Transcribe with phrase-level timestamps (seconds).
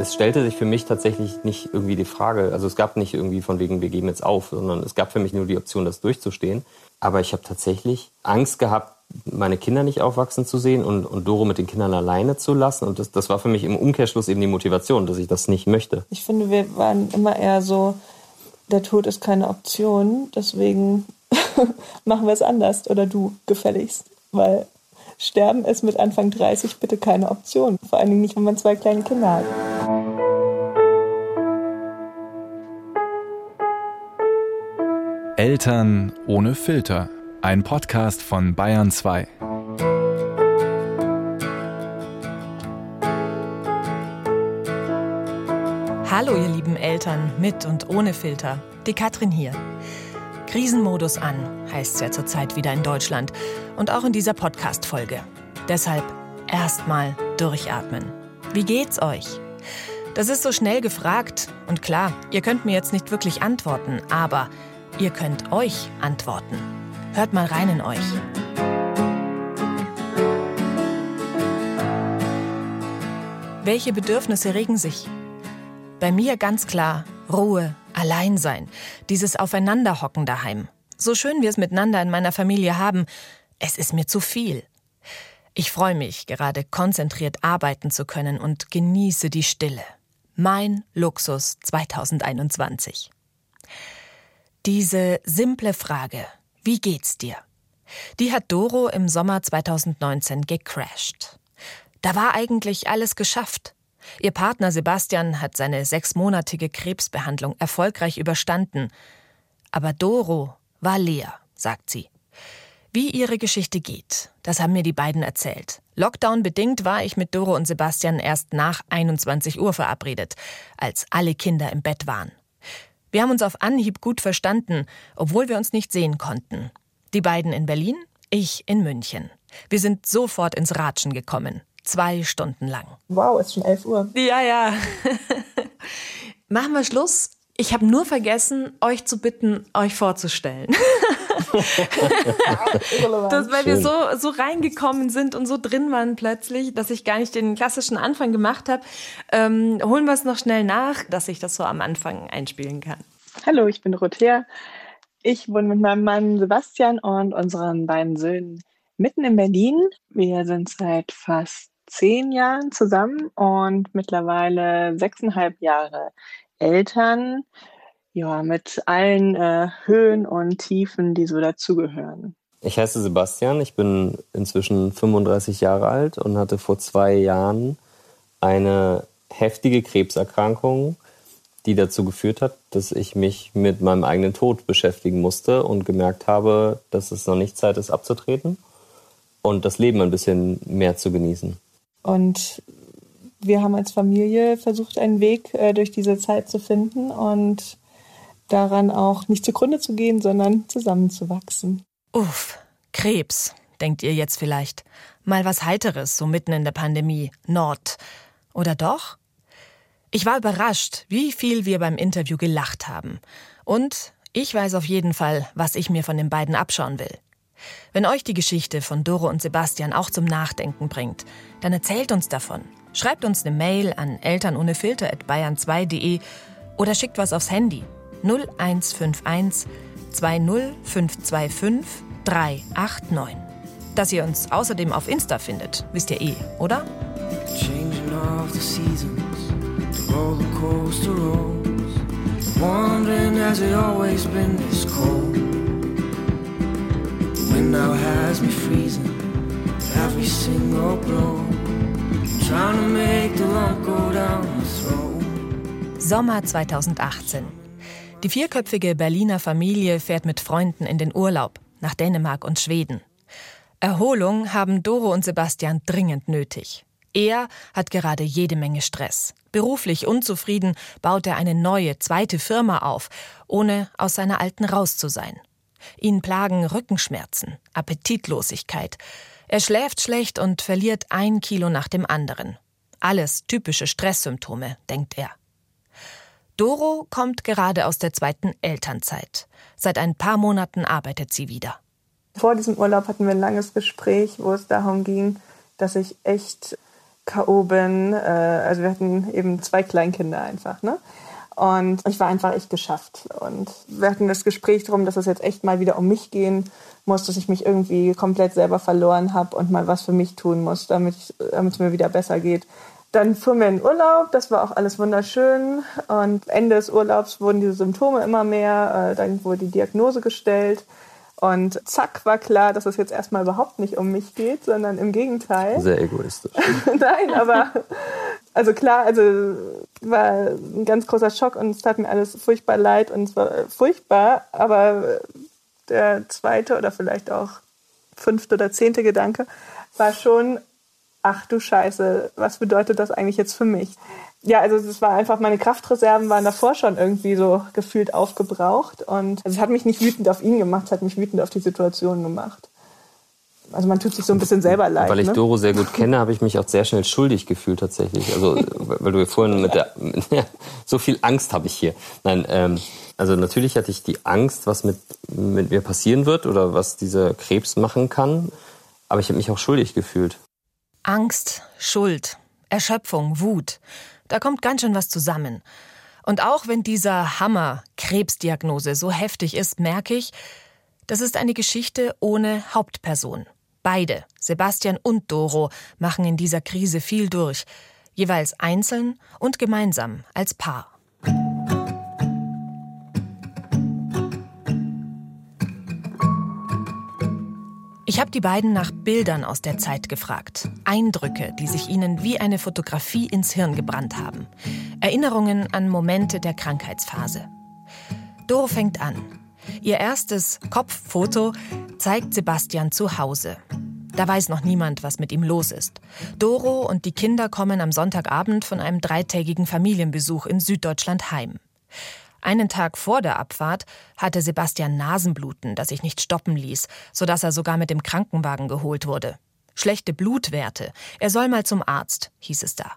[0.00, 3.42] Es stellte sich für mich tatsächlich nicht irgendwie die Frage, also es gab nicht irgendwie
[3.42, 6.00] von wegen, wir geben jetzt auf, sondern es gab für mich nur die Option, das
[6.00, 6.64] durchzustehen.
[7.00, 8.92] Aber ich habe tatsächlich Angst gehabt,
[9.24, 12.86] meine Kinder nicht aufwachsen zu sehen und, und Doro mit den Kindern alleine zu lassen.
[12.86, 15.66] Und das, das war für mich im Umkehrschluss eben die Motivation, dass ich das nicht
[15.66, 16.04] möchte.
[16.10, 17.94] Ich finde, wir waren immer eher so,
[18.70, 21.06] der Tod ist keine Option, deswegen
[22.04, 24.04] machen wir es anders oder du gefälligst.
[24.30, 24.68] Weil
[25.20, 27.78] Sterben ist mit Anfang 30 bitte keine Option.
[27.88, 29.44] Vor allen Dingen nicht, wenn man zwei kleine Kinder hat.
[35.38, 37.10] Eltern ohne Filter.
[37.42, 39.28] Ein Podcast von Bayern 2.
[46.10, 48.58] Hallo ihr lieben Eltern mit und ohne Filter.
[48.88, 49.52] Die Katrin hier.
[50.48, 51.36] Krisenmodus an
[51.72, 53.32] heißt es ja zurzeit wieder in Deutschland
[53.76, 55.20] und auch in dieser Podcast-Folge.
[55.68, 56.02] Deshalb
[56.50, 58.10] erstmal durchatmen.
[58.54, 59.38] Wie geht's euch?
[60.16, 64.48] Das ist so schnell gefragt und klar, ihr könnt mir jetzt nicht wirklich antworten, aber
[65.00, 66.58] ihr könnt euch antworten.
[67.14, 67.98] Hört mal rein in euch.
[73.64, 75.06] Welche Bedürfnisse regen sich?
[76.00, 78.68] Bei mir ganz klar Ruhe, Alleinsein,
[79.10, 80.68] dieses Aufeinanderhocken daheim.
[80.96, 83.06] So schön wir es miteinander in meiner Familie haben,
[83.58, 84.64] es ist mir zu viel.
[85.54, 89.82] Ich freue mich, gerade konzentriert arbeiten zu können und genieße die Stille.
[90.34, 93.10] Mein Luxus 2021.
[94.68, 96.26] Diese simple Frage,
[96.62, 97.36] wie geht's dir?
[98.20, 101.38] Die hat Doro im Sommer 2019 gecrashed.
[102.02, 103.74] Da war eigentlich alles geschafft.
[104.20, 108.90] Ihr Partner Sebastian hat seine sechsmonatige Krebsbehandlung erfolgreich überstanden.
[109.70, 112.10] Aber Doro war leer, sagt sie.
[112.92, 115.80] Wie ihre Geschichte geht, das haben mir die beiden erzählt.
[115.94, 120.34] Lockdown bedingt war ich mit Doro und Sebastian erst nach 21 Uhr verabredet,
[120.76, 122.32] als alle Kinder im Bett waren.
[123.10, 126.70] Wir haben uns auf Anhieb gut verstanden, obwohl wir uns nicht sehen konnten.
[127.14, 127.96] Die beiden in Berlin,
[128.30, 129.30] ich in München.
[129.70, 131.62] Wir sind sofort ins Ratschen gekommen.
[131.84, 132.86] Zwei Stunden lang.
[133.08, 134.10] Wow, ist schon 11 Uhr.
[134.14, 134.74] Ja, ja.
[136.48, 137.37] Machen wir Schluss.
[137.60, 140.68] Ich habe nur vergessen, euch zu bitten, euch vorzustellen.
[143.30, 147.18] das, weil wir so, so reingekommen sind und so drin waren plötzlich, dass ich gar
[147.18, 148.84] nicht den klassischen Anfang gemacht habe.
[149.32, 153.00] Ähm, holen wir es noch schnell nach, dass ich das so am Anfang einspielen kann.
[153.44, 154.46] Hallo, ich bin Rothea.
[155.24, 158.62] Ich wohne mit meinem Mann Sebastian und unseren beiden Söhnen
[158.98, 159.88] mitten in Berlin.
[160.10, 166.12] Wir sind seit fast zehn Jahren zusammen und mittlerweile sechseinhalb Jahre
[166.58, 167.44] Eltern.
[168.12, 172.34] Ja, mit allen äh, Höhen und Tiefen, die so dazugehören.
[172.60, 177.78] Ich heiße Sebastian, ich bin inzwischen 35 Jahre alt und hatte vor zwei Jahren
[178.40, 180.96] eine heftige Krebserkrankung,
[181.66, 186.26] die dazu geführt hat, dass ich mich mit meinem eigenen Tod beschäftigen musste und gemerkt
[186.26, 188.58] habe, dass es noch nicht Zeit ist abzutreten
[189.42, 191.56] und das Leben ein bisschen mehr zu genießen.
[192.02, 192.62] Und
[193.40, 197.78] wir haben als Familie versucht, einen Weg äh, durch diese Zeit zu finden und
[198.48, 201.82] daran auch nicht zugrunde zu gehen, sondern zusammenzuwachsen.
[202.12, 202.58] Uff,
[202.92, 204.84] Krebs, denkt ihr jetzt vielleicht.
[205.24, 207.30] Mal was Heiteres, so mitten in der Pandemie.
[207.46, 207.96] Nord.
[208.54, 209.18] Oder doch?
[210.10, 213.20] Ich war überrascht, wie viel wir beim Interview gelacht haben.
[213.64, 217.18] Und ich weiß auf jeden Fall, was ich mir von den beiden abschauen will.
[217.92, 221.26] Wenn euch die Geschichte von Doro und Sebastian auch zum Nachdenken bringt,
[221.60, 222.62] dann erzählt uns davon.
[222.92, 226.20] Schreibt uns eine Mail an elternohnefilter.bayern2.de
[226.76, 227.84] oder schickt was aufs Handy
[228.22, 229.66] 0151
[230.12, 233.36] 20525 389.
[233.94, 236.84] Dass ihr uns außerdem auf Insta findet, wisst ihr eh, oder?
[237.58, 239.52] Changing of the seasons,
[239.92, 241.98] the roller coaster rolls,
[242.58, 245.36] wondering has it always been this cold?
[247.58, 249.06] wind now has me freezing
[249.96, 251.57] every single blow.
[255.98, 257.44] Sommer 2018.
[258.22, 263.00] Die vierköpfige Berliner Familie fährt mit Freunden in den Urlaub nach Dänemark und Schweden.
[263.80, 266.84] Erholung haben Doro und Sebastian dringend nötig.
[267.14, 269.34] Er hat gerade jede Menge Stress.
[269.52, 273.08] Beruflich unzufrieden baut er eine neue, zweite Firma auf,
[273.46, 275.38] ohne aus seiner alten raus zu sein.
[276.00, 278.98] Ihn plagen Rückenschmerzen, Appetitlosigkeit.
[279.48, 282.58] Er schläft schlecht und verliert ein Kilo nach dem anderen.
[283.00, 285.30] Alles typische Stresssymptome, denkt er.
[286.58, 289.48] Doro kommt gerade aus der zweiten Elternzeit.
[289.76, 291.76] Seit ein paar Monaten arbeitet sie wieder.
[292.36, 295.36] Vor diesem Urlaub hatten wir ein langes Gespräch, wo es darum ging,
[295.78, 296.76] dass ich echt
[297.24, 297.62] K.O.
[297.62, 298.12] bin.
[298.12, 300.98] Äh, also wir hatten eben zwei Kleinkinder einfach, ne?
[301.58, 303.28] Und ich war einfach echt geschafft.
[303.40, 306.70] Und wir hatten das Gespräch darum, dass es jetzt echt mal wieder um mich gehen
[307.04, 310.62] muss, dass ich mich irgendwie komplett selber verloren habe und mal was für mich tun
[310.62, 312.66] muss, damit es mir wieder besser geht.
[313.10, 315.82] Dann fuhren wir in Urlaub, das war auch alles wunderschön.
[316.08, 319.10] Und Ende des Urlaubs wurden diese Symptome immer mehr.
[319.12, 320.84] Äh, dann wurde die Diagnose gestellt.
[321.40, 325.12] Und zack, war klar, dass es jetzt erstmal überhaupt nicht um mich geht, sondern im
[325.12, 325.80] Gegenteil.
[325.80, 326.52] Sehr egoistisch.
[326.86, 327.70] Nein, aber
[328.54, 329.56] also klar, also
[330.00, 333.52] war ein ganz großer Schock und es tat mir alles furchtbar leid und es war
[333.68, 335.20] furchtbar, aber
[335.88, 337.50] der zweite oder vielleicht auch
[338.16, 339.46] fünfte oder zehnte Gedanke
[339.96, 340.58] war schon,
[341.22, 343.90] ach du Scheiße, was bedeutet das eigentlich jetzt für mich?
[344.42, 349.44] Ja, also es war einfach, meine Kraftreserven waren davor schon irgendwie so gefühlt aufgebraucht und
[349.44, 351.60] also es hat mich nicht wütend auf ihn gemacht, es hat mich wütend auf die
[351.60, 352.68] Situation gemacht.
[353.72, 355.10] Also man tut sich so ein bisschen selber leid.
[355.10, 355.34] Weil ich ne?
[355.34, 358.32] Doro sehr gut kenne, habe ich mich auch sehr schnell schuldig gefühlt tatsächlich.
[358.32, 359.92] Also weil du vorhin mit der
[360.86, 361.94] so viel Angst habe ich hier.
[362.24, 362.78] Nein, ähm,
[363.18, 364.96] also natürlich hatte ich die Angst, was mit
[365.28, 368.50] mit mir passieren wird oder was dieser Krebs machen kann.
[369.10, 370.38] Aber ich habe mich auch schuldig gefühlt.
[371.08, 372.36] Angst, Schuld,
[372.68, 373.80] Erschöpfung, Wut.
[374.28, 375.62] Da kommt ganz schön was zusammen.
[376.22, 380.32] Und auch wenn dieser Hammer Krebsdiagnose so heftig ist, merke ich,
[381.06, 383.46] das ist eine Geschichte ohne Hauptperson.
[383.82, 387.64] Beide, Sebastian und Doro, machen in dieser Krise viel durch,
[388.12, 390.97] jeweils einzeln und gemeinsam als Paar.
[398.08, 400.70] Ich habe die beiden nach Bildern aus der Zeit gefragt.
[400.84, 404.46] Eindrücke, die sich ihnen wie eine Fotografie ins Hirn gebrannt haben.
[405.00, 407.50] Erinnerungen an Momente der Krankheitsphase.
[408.46, 409.14] Doro fängt an.
[409.82, 411.52] Ihr erstes Kopffoto
[411.98, 413.58] zeigt Sebastian zu Hause.
[414.16, 416.00] Da weiß noch niemand, was mit ihm los ist.
[416.38, 421.60] Doro und die Kinder kommen am Sonntagabend von einem dreitägigen Familienbesuch in Süddeutschland heim.
[422.40, 423.84] Einen Tag vor der Abfahrt
[424.16, 429.06] hatte Sebastian Nasenbluten, das sich nicht stoppen ließ, sodass er sogar mit dem Krankenwagen geholt
[429.06, 429.38] wurde.
[429.74, 430.92] Schlechte Blutwerte.
[431.20, 432.92] Er soll mal zum Arzt, hieß es da.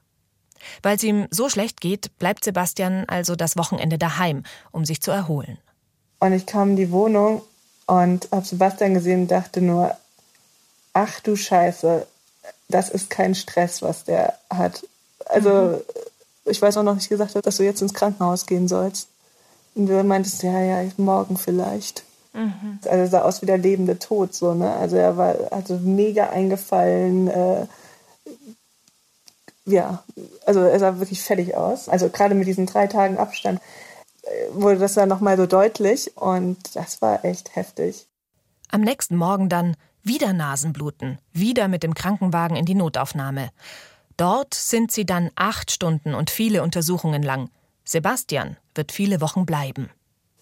[0.84, 5.12] Weil es ihm so schlecht geht, bleibt Sebastian also das Wochenende daheim, um sich zu
[5.12, 5.58] erholen.
[6.20, 7.42] Und ich kam in die Wohnung
[7.88, 9.96] und habe Sebastian gesehen und dachte nur,
[10.94, 12.06] ach du Scheiße,
[12.70, 14.86] das ist kein Stress, was der hat.
[15.26, 15.82] Also mhm.
[16.46, 19.08] ich weiß auch noch nicht gesagt, dass du jetzt ins Krankenhaus gehen sollst.
[19.76, 22.04] Und du meintest, ja, ja, morgen vielleicht.
[22.34, 22.80] Mhm.
[22.86, 24.72] Also sah aus wie der lebende Tod, so, ne?
[24.74, 27.68] Also er war also mega eingefallen, äh,
[29.66, 30.04] ja,
[30.46, 31.88] also er sah wirklich fertig aus.
[31.90, 33.62] Also gerade mit diesen drei Tagen Abstand
[34.24, 38.08] äh, wurde das dann nochmal so deutlich und das war echt heftig.
[38.70, 43.50] Am nächsten Morgen dann wieder Nasenbluten, wieder mit dem Krankenwagen in die Notaufnahme.
[44.18, 47.50] Dort sind sie dann acht Stunden und viele Untersuchungen lang.
[47.92, 49.90] Sebastian wird viele Wochen bleiben.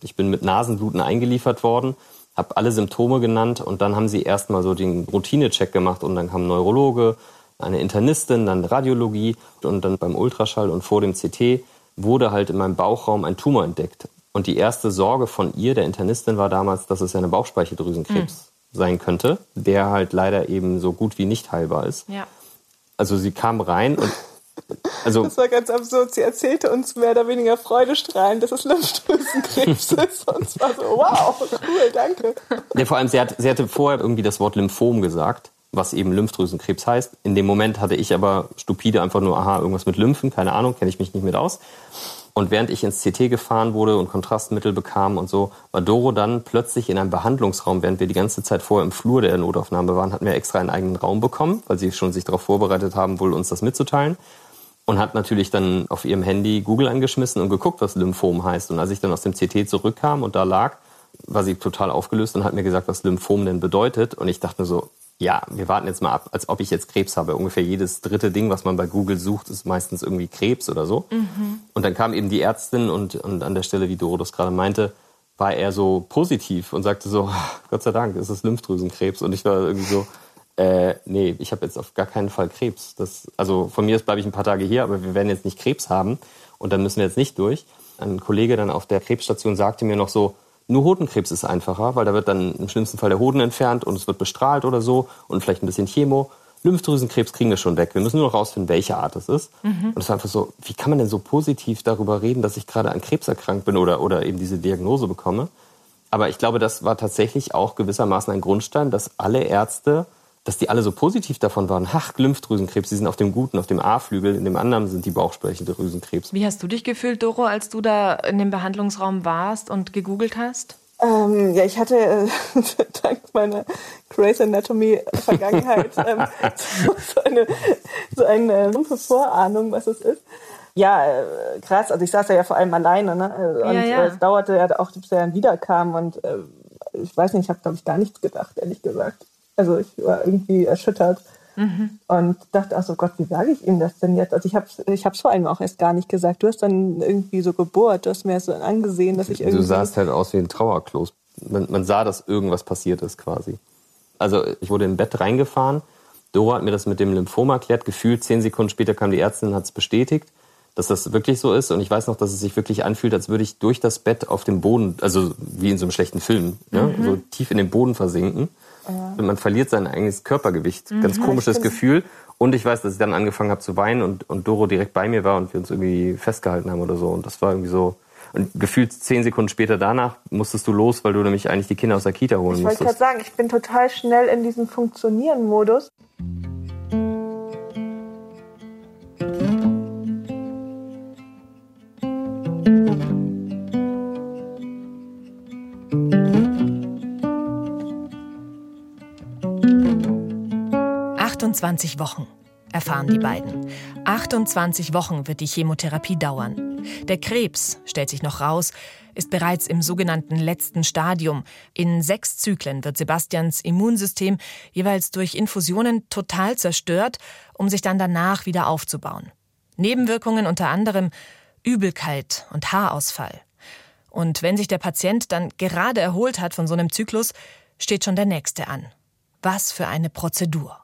[0.03, 1.95] Ich bin mit Nasenbluten eingeliefert worden,
[2.37, 6.29] habe alle Symptome genannt und dann haben sie erstmal so den Routinecheck gemacht und dann
[6.29, 7.17] kam Neurologe,
[7.57, 11.61] eine Internistin, dann Radiologie und dann beim Ultraschall und vor dem CT
[11.97, 14.07] wurde halt in meinem Bauchraum ein Tumor entdeckt.
[14.31, 18.51] Und die erste Sorge von ihr, der Internistin, war damals, dass es ja eine Bauchspeicheldrüsenkrebs
[18.71, 18.77] mhm.
[18.77, 22.07] sein könnte, der halt leider eben so gut wie nicht heilbar ist.
[22.07, 22.27] Ja.
[22.95, 24.13] Also sie kam rein und
[25.05, 26.13] also, das war ganz absurd.
[26.13, 30.27] Sie erzählte uns mehr oder weniger freudestrahlend, dass es Lymphdrüsenkrebs ist.
[30.27, 32.35] Und es war so, wow, cool, danke.
[32.75, 36.11] Ja, vor allem, sie, hat, sie hatte vorher irgendwie das Wort Lymphom gesagt, was eben
[36.11, 37.17] Lymphdrüsenkrebs heißt.
[37.23, 40.75] In dem Moment hatte ich aber stupide einfach nur, aha, irgendwas mit Lymphen, keine Ahnung,
[40.77, 41.59] kenne ich mich nicht mit aus.
[42.33, 46.43] Und während ich ins CT gefahren wurde und Kontrastmittel bekam und so, war Doro dann
[46.43, 50.13] plötzlich in einem Behandlungsraum, während wir die ganze Zeit vorher im Flur der Notaufnahme waren,
[50.13, 53.33] hatten wir extra einen eigenen Raum bekommen, weil sie schon sich darauf vorbereitet haben, wohl
[53.33, 54.17] uns das mitzuteilen
[54.89, 58.71] und hat natürlich dann auf ihrem Handy Google angeschmissen und geguckt, was Lymphom heißt.
[58.71, 60.77] Und als ich dann aus dem CT zurückkam und da lag,
[61.27, 64.15] war sie total aufgelöst und hat mir gesagt, was Lymphom denn bedeutet.
[64.15, 66.87] Und ich dachte mir so, ja, wir warten jetzt mal ab, als ob ich jetzt
[66.87, 67.35] Krebs habe.
[67.35, 71.05] Ungefähr jedes dritte Ding, was man bei Google sucht, ist meistens irgendwie Krebs oder so.
[71.11, 71.59] Mhm.
[71.73, 74.49] Und dann kam eben die Ärztin und, und an der Stelle, wie Doro das gerade
[74.49, 74.93] meinte,
[75.37, 77.29] war er so positiv und sagte so,
[77.69, 79.21] Gott sei Dank, es ist Lymphdrüsenkrebs.
[79.21, 80.07] Und ich war irgendwie so,
[80.59, 82.93] äh, nee, ich habe jetzt auf gar keinen Fall Krebs.
[82.95, 85.45] Das, also von mir aus bleibe ich ein paar Tage hier, aber wir werden jetzt
[85.45, 86.19] nicht Krebs haben
[86.57, 87.65] und dann müssen wir jetzt nicht durch.
[87.97, 90.35] Ein Kollege dann auf der Krebsstation sagte mir noch so,
[90.67, 93.95] nur Hodenkrebs ist einfacher, weil da wird dann im schlimmsten Fall der Hoden entfernt und
[93.95, 96.29] es wird bestrahlt oder so und vielleicht ein bisschen Chemo.
[96.63, 97.91] Lymphdrüsenkrebs kriegen wir schon weg.
[97.93, 99.51] Wir müssen nur noch rausfinden, welche Art es ist.
[99.63, 99.93] Mhm.
[99.95, 102.67] Und es war einfach so, wie kann man denn so positiv darüber reden, dass ich
[102.67, 105.47] gerade an Krebs erkrankt bin oder, oder eben diese Diagnose bekomme?
[106.11, 110.05] Aber ich glaube, das war tatsächlich auch gewissermaßen ein Grundstein, dass alle Ärzte
[110.49, 111.87] dass die alle so positiv davon waren.
[111.93, 115.11] Ach, Lymphdrüsenkrebs, die sind auf dem guten, auf dem A-Flügel, in dem anderen sind die
[115.11, 116.33] Bauchspeicheldrüsenkrebs.
[116.33, 120.37] Wie hast du dich gefühlt, Doro, als du da in dem Behandlungsraum warst und gegoogelt
[120.37, 120.79] hast?
[121.03, 122.27] Ähm, ja, ich hatte äh,
[123.03, 123.63] dank meiner
[124.09, 126.25] Grey's Anatomy Vergangenheit ähm,
[126.55, 127.45] so, so, eine,
[128.15, 130.23] so eine dumpfe Vorahnung, was es ist.
[130.73, 131.91] Ja, äh, krass.
[131.91, 133.31] Also ich saß ja vor allem alleine, ne?
[133.31, 134.05] Also, und ja, ja.
[134.07, 136.37] es dauerte ja auch, bis er dann wiederkam und äh,
[136.93, 139.27] ich weiß nicht, ich habe glaube ich gar nichts gedacht, ehrlich gesagt.
[139.59, 141.19] Also ich war irgendwie erschüttert.
[141.55, 141.99] Mhm.
[142.07, 144.33] Und dachte, ach so Gott, wie sage ich ihm das denn jetzt?
[144.33, 146.41] Also ich habe es ich hab's vor allem auch erst gar nicht gesagt.
[146.41, 149.57] Du hast dann irgendwie so gebohrt, du hast mir so angesehen, dass ich irgendwie...
[149.57, 151.11] Du sahst halt aus wie ein Trauerklos.
[151.49, 153.57] Man, man sah, dass irgendwas passiert ist quasi.
[154.19, 155.81] Also ich wurde in Bett reingefahren.
[156.31, 157.83] Dora hat mir das mit dem Lymphom erklärt.
[157.83, 160.29] Gefühlt zehn Sekunden später kam die Ärztin und hat es bestätigt,
[160.75, 161.71] dass das wirklich so ist.
[161.71, 164.29] Und ich weiß noch, dass es sich wirklich anfühlt, als würde ich durch das Bett
[164.29, 167.03] auf dem Boden, also wie in so einem schlechten Film, ne, mhm.
[167.03, 168.47] so tief in den Boden versinken.
[168.89, 169.23] Ja.
[169.23, 170.91] Man verliert sein eigenes Körpergewicht.
[170.91, 171.01] Mhm.
[171.01, 172.03] Ganz komisches Gefühl.
[172.37, 175.07] Und ich weiß, dass ich dann angefangen habe zu weinen und, und Doro direkt bei
[175.09, 177.07] mir war und wir uns irgendwie festgehalten haben oder so.
[177.07, 177.97] Und das war irgendwie so.
[178.31, 181.95] Und gefühlt zehn Sekunden später danach musstest du los, weil du nämlich eigentlich die Kinder
[181.95, 182.81] aus der Kita holen ich musstest.
[182.81, 185.89] Ich wollte gerade sagen, ich bin total schnell in diesem Funktionieren-Modus.
[201.39, 202.27] 28 Wochen,
[202.73, 203.71] erfahren die beiden.
[204.03, 206.83] 28 Wochen wird die Chemotherapie dauern.
[207.03, 208.73] Der Krebs, stellt sich noch raus,
[209.15, 211.45] ist bereits im sogenannten letzten Stadium.
[211.73, 214.37] In sechs Zyklen wird Sebastians Immunsystem
[214.73, 217.19] jeweils durch Infusionen total zerstört,
[217.53, 219.31] um sich dann danach wieder aufzubauen.
[219.77, 221.09] Nebenwirkungen unter anderem
[221.63, 223.39] Übelkeit und Haarausfall.
[224.09, 227.31] Und wenn sich der Patient dann gerade erholt hat von so einem Zyklus,
[227.77, 228.87] steht schon der nächste an.
[229.41, 230.81] Was für eine Prozedur.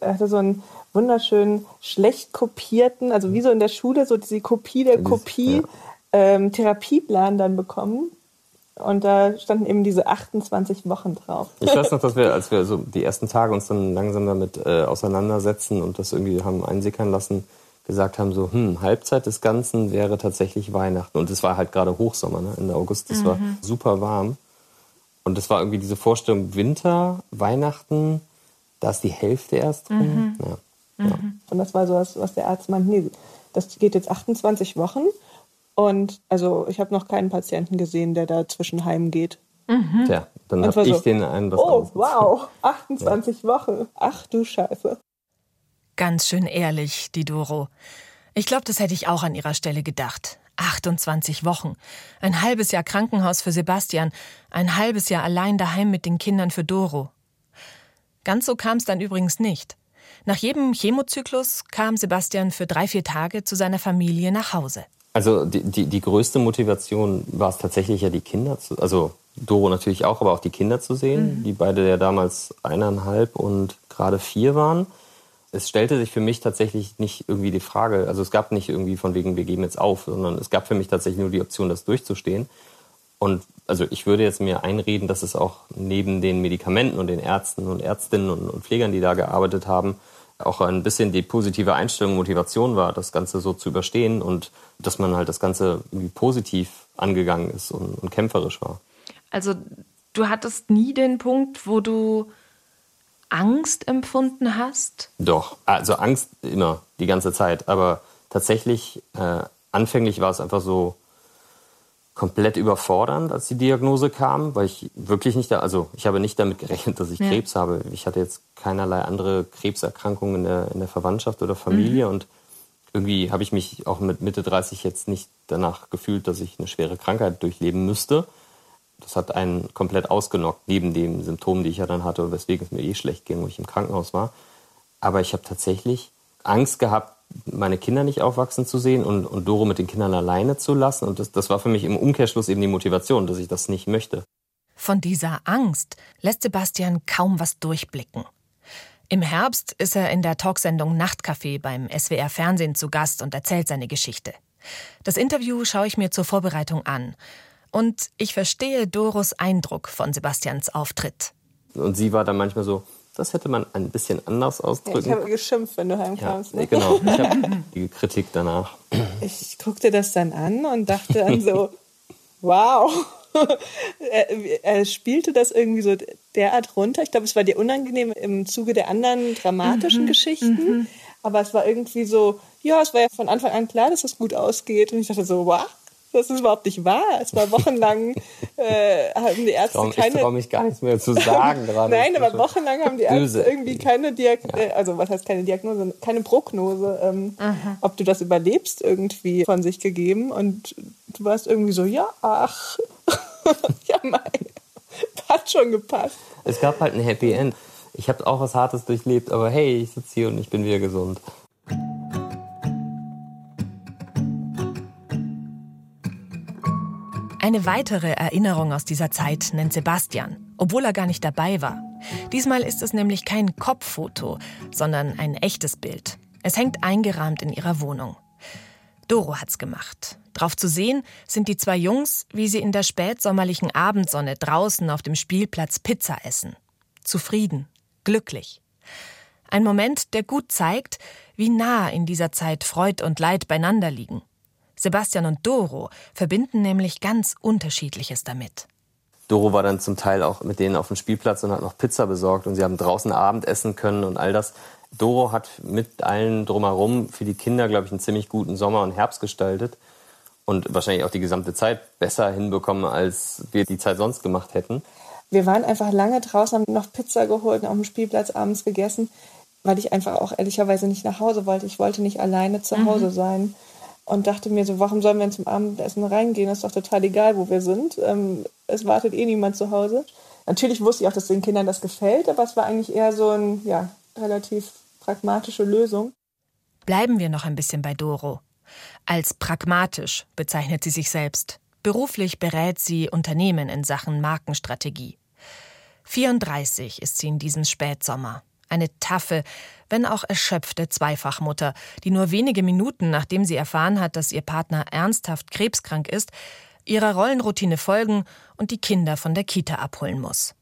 [0.00, 0.62] Er hatte so einen
[0.92, 5.62] wunderschönen, schlecht kopierten, also wie so in der Schule, so diese Kopie der Kopie, ja.
[6.12, 8.10] ähm, Therapieplan dann bekommen.
[8.74, 11.48] Und da standen eben diese 28 Wochen drauf.
[11.60, 14.58] Ich weiß noch, dass wir, als wir so die ersten Tage uns dann langsam damit
[14.66, 17.44] äh, auseinandersetzen und das irgendwie haben einsickern lassen,
[17.86, 21.16] gesagt haben, so, hm, Halbzeit des Ganzen wäre tatsächlich Weihnachten.
[21.16, 22.52] Und es war halt gerade Hochsommer, ne?
[22.58, 23.26] Ende August, es mhm.
[23.26, 24.36] war super warm.
[25.24, 28.20] Und es war irgendwie diese Vorstellung, Winter, Weihnachten,
[28.80, 30.36] da ist die Hälfte erst drin.
[30.38, 30.38] Mhm.
[30.44, 30.58] Ja.
[30.98, 31.10] Mhm.
[31.10, 31.18] Ja.
[31.50, 33.10] Und das war so was, was der Arzt meinte, nee,
[33.52, 35.04] das geht jetzt 28 Wochen.
[35.74, 39.38] Und also ich habe noch keinen Patienten gesehen, der da zwischen heim geht.
[39.68, 40.04] Mhm.
[40.06, 43.48] Tja, dann habe ich so, den einen das Oh, wow, 28 ja.
[43.48, 43.88] Wochen.
[43.94, 44.98] Ach du Scheiße.
[45.96, 47.68] Ganz schön ehrlich, die Doro.
[48.34, 50.38] Ich glaube, das hätte ich auch an ihrer Stelle gedacht.
[50.56, 51.74] 28 Wochen.
[52.20, 54.12] Ein halbes Jahr Krankenhaus für Sebastian,
[54.50, 57.10] ein halbes Jahr allein daheim mit den Kindern für Doro.
[58.26, 59.76] Ganz so kam es dann übrigens nicht.
[60.24, 64.84] Nach jedem Chemozyklus kam Sebastian für drei, vier Tage zu seiner Familie nach Hause.
[65.12, 69.68] Also die, die, die größte Motivation war es tatsächlich ja die Kinder, zu, also Doro
[69.68, 71.44] natürlich auch, aber auch die Kinder zu sehen, mhm.
[71.44, 74.88] die beide ja damals eineinhalb und gerade vier waren.
[75.52, 78.96] Es stellte sich für mich tatsächlich nicht irgendwie die Frage, also es gab nicht irgendwie
[78.96, 81.68] von wegen, wir geben jetzt auf, sondern es gab für mich tatsächlich nur die Option,
[81.68, 82.48] das durchzustehen.
[83.18, 87.18] Und also ich würde jetzt mir einreden, dass es auch neben den Medikamenten und den
[87.18, 89.96] Ärzten und Ärztinnen und, und Pflegern, die da gearbeitet haben,
[90.38, 94.98] auch ein bisschen die positive Einstellung, Motivation war, das Ganze so zu überstehen und dass
[94.98, 98.80] man halt das Ganze irgendwie positiv angegangen ist und, und kämpferisch war.
[99.30, 99.54] Also
[100.12, 102.30] du hattest nie den Punkt, wo du
[103.28, 105.10] Angst empfunden hast?
[105.18, 107.68] Doch, also Angst immer, die ganze Zeit.
[107.68, 109.42] Aber tatsächlich, äh,
[109.72, 110.96] anfänglich war es einfach so,
[112.16, 116.38] komplett überfordernd, als die Diagnose kam, weil ich wirklich nicht da, also ich habe nicht
[116.38, 117.28] damit gerechnet, dass ich ja.
[117.28, 117.82] Krebs habe.
[117.92, 122.12] Ich hatte jetzt keinerlei andere Krebserkrankungen in der, in der Verwandtschaft oder Familie mhm.
[122.12, 122.26] und
[122.94, 126.66] irgendwie habe ich mich auch mit Mitte 30 jetzt nicht danach gefühlt, dass ich eine
[126.66, 128.26] schwere Krankheit durchleben müsste.
[128.98, 132.72] Das hat einen komplett ausgenockt, neben den Symptomen, die ich ja dann hatte, weswegen es
[132.72, 134.32] mir eh schlecht ging, wo ich im Krankenhaus war.
[135.00, 136.10] Aber ich habe tatsächlich
[136.42, 140.56] Angst gehabt, meine Kinder nicht aufwachsen zu sehen und, und Doro mit den Kindern alleine
[140.56, 141.06] zu lassen.
[141.06, 143.86] Und das, das war für mich im Umkehrschluss eben die Motivation, dass ich das nicht
[143.86, 144.24] möchte.
[144.74, 148.24] Von dieser Angst lässt Sebastian kaum was durchblicken.
[149.08, 153.68] Im Herbst ist er in der Talksendung Nachtcafé beim SWR Fernsehen zu Gast und erzählt
[153.68, 154.34] seine Geschichte.
[155.04, 157.14] Das Interview schaue ich mir zur Vorbereitung an.
[157.70, 161.32] Und ich verstehe Doros Eindruck von Sebastians Auftritt.
[161.74, 162.82] Und sie war dann manchmal so,
[163.16, 165.08] das hätte man ein bisschen anders ausdrücken.
[165.08, 166.52] Ja, ich habe geschimpft, wenn du heimkamst.
[166.52, 166.66] Ja, ne?
[166.66, 168.76] Genau, ich habe die Kritik danach.
[169.22, 171.70] Ich guckte das dann an und dachte dann so,
[172.42, 172.92] wow,
[174.10, 175.96] er, er, spielte das irgendwie so
[176.34, 177.02] derart runter.
[177.02, 180.54] Ich glaube, es war dir unangenehm im Zuge der anderen dramatischen mhm, Geschichten.
[180.54, 180.86] Mhm.
[181.22, 184.18] Aber es war irgendwie so, ja, es war ja von Anfang an klar, dass es
[184.18, 184.92] gut ausgeht.
[184.92, 185.66] Und ich dachte so, wow,
[186.12, 187.04] das ist überhaupt nicht wahr.
[187.20, 188.14] Es war wochenlang,
[188.56, 190.14] äh, haben die Ärzte ich keine...
[190.14, 191.94] Ich traue mich gar nichts mehr zu sagen gerade.
[191.94, 194.74] Nein, aber wochenlang haben die Ärzte irgendwie keine Diagnose, ja.
[194.74, 197.36] also was heißt keine Diagnose, keine Prognose, ähm,
[197.80, 200.30] ob du das überlebst, irgendwie von sich gegeben.
[200.30, 200.74] Und
[201.08, 202.78] du warst irgendwie so, ja, ach,
[203.86, 204.20] ja, mein,
[205.28, 206.16] hat schon gepasst.
[206.44, 207.54] Es gab halt ein Happy End.
[207.92, 210.78] Ich habe auch was Hartes durchlebt, aber hey, ich sitze hier und ich bin wieder
[210.78, 211.20] gesund.
[217.46, 221.80] Eine weitere Erinnerung aus dieser Zeit nennt Sebastian, obwohl er gar nicht dabei war.
[222.32, 224.40] Diesmal ist es nämlich kein Kopffoto,
[224.74, 226.18] sondern ein echtes Bild.
[226.42, 228.16] Es hängt eingerahmt in ihrer Wohnung.
[229.06, 230.18] Doro hat's gemacht.
[230.34, 235.02] Drauf zu sehen sind die zwei Jungs, wie sie in der spätsommerlichen Abendsonne draußen auf
[235.02, 236.56] dem Spielplatz Pizza essen.
[237.04, 237.68] Zufrieden,
[238.02, 238.60] glücklich.
[239.48, 240.98] Ein Moment, der gut zeigt,
[241.36, 244.22] wie nah in dieser Zeit Freud und Leid beieinander liegen.
[244.78, 248.66] Sebastian und Doro verbinden nämlich ganz Unterschiedliches damit.
[249.28, 252.06] Doro war dann zum Teil auch mit denen auf dem Spielplatz und hat noch Pizza
[252.06, 254.52] besorgt und sie haben draußen Abend essen können und all das.
[254.96, 258.92] Doro hat mit allen drumherum für die Kinder, glaube ich, einen ziemlich guten Sommer und
[258.92, 259.76] Herbst gestaltet
[260.44, 264.82] und wahrscheinlich auch die gesamte Zeit besser hinbekommen, als wir die Zeit sonst gemacht hätten.
[265.30, 269.10] Wir waren einfach lange draußen, haben noch Pizza geholt und auf dem Spielplatz abends gegessen,
[269.64, 271.66] weil ich einfach auch ehrlicherweise nicht nach Hause wollte.
[271.66, 273.10] Ich wollte nicht alleine zu Hause mhm.
[273.12, 273.54] sein
[274.06, 276.48] und dachte mir so, warum sollen wir zum Abendessen reingehen?
[276.48, 277.98] Das ist doch total egal, wo wir sind.
[277.98, 280.06] Ähm, es wartet eh niemand zu Hause.
[280.46, 283.30] Natürlich wusste ich auch, dass den Kindern das gefällt, aber es war eigentlich eher so
[283.30, 284.70] eine ja, relativ
[285.00, 286.12] pragmatische Lösung.
[286.86, 288.40] Bleiben wir noch ein bisschen bei Doro.
[289.06, 291.58] Als pragmatisch bezeichnet sie sich selbst.
[291.82, 295.18] Beruflich berät sie Unternehmen in Sachen Markenstrategie.
[296.04, 298.44] 34 ist sie in diesem Spätsommer.
[298.68, 299.44] Eine taffe,
[299.88, 304.84] wenn auch erschöpfte Zweifachmutter, die nur wenige Minuten nachdem sie erfahren hat, dass ihr Partner
[304.90, 306.30] ernsthaft krebskrank ist,
[306.84, 308.24] ihrer Rollenroutine folgen
[308.56, 310.54] und die Kinder von der Kita abholen muss.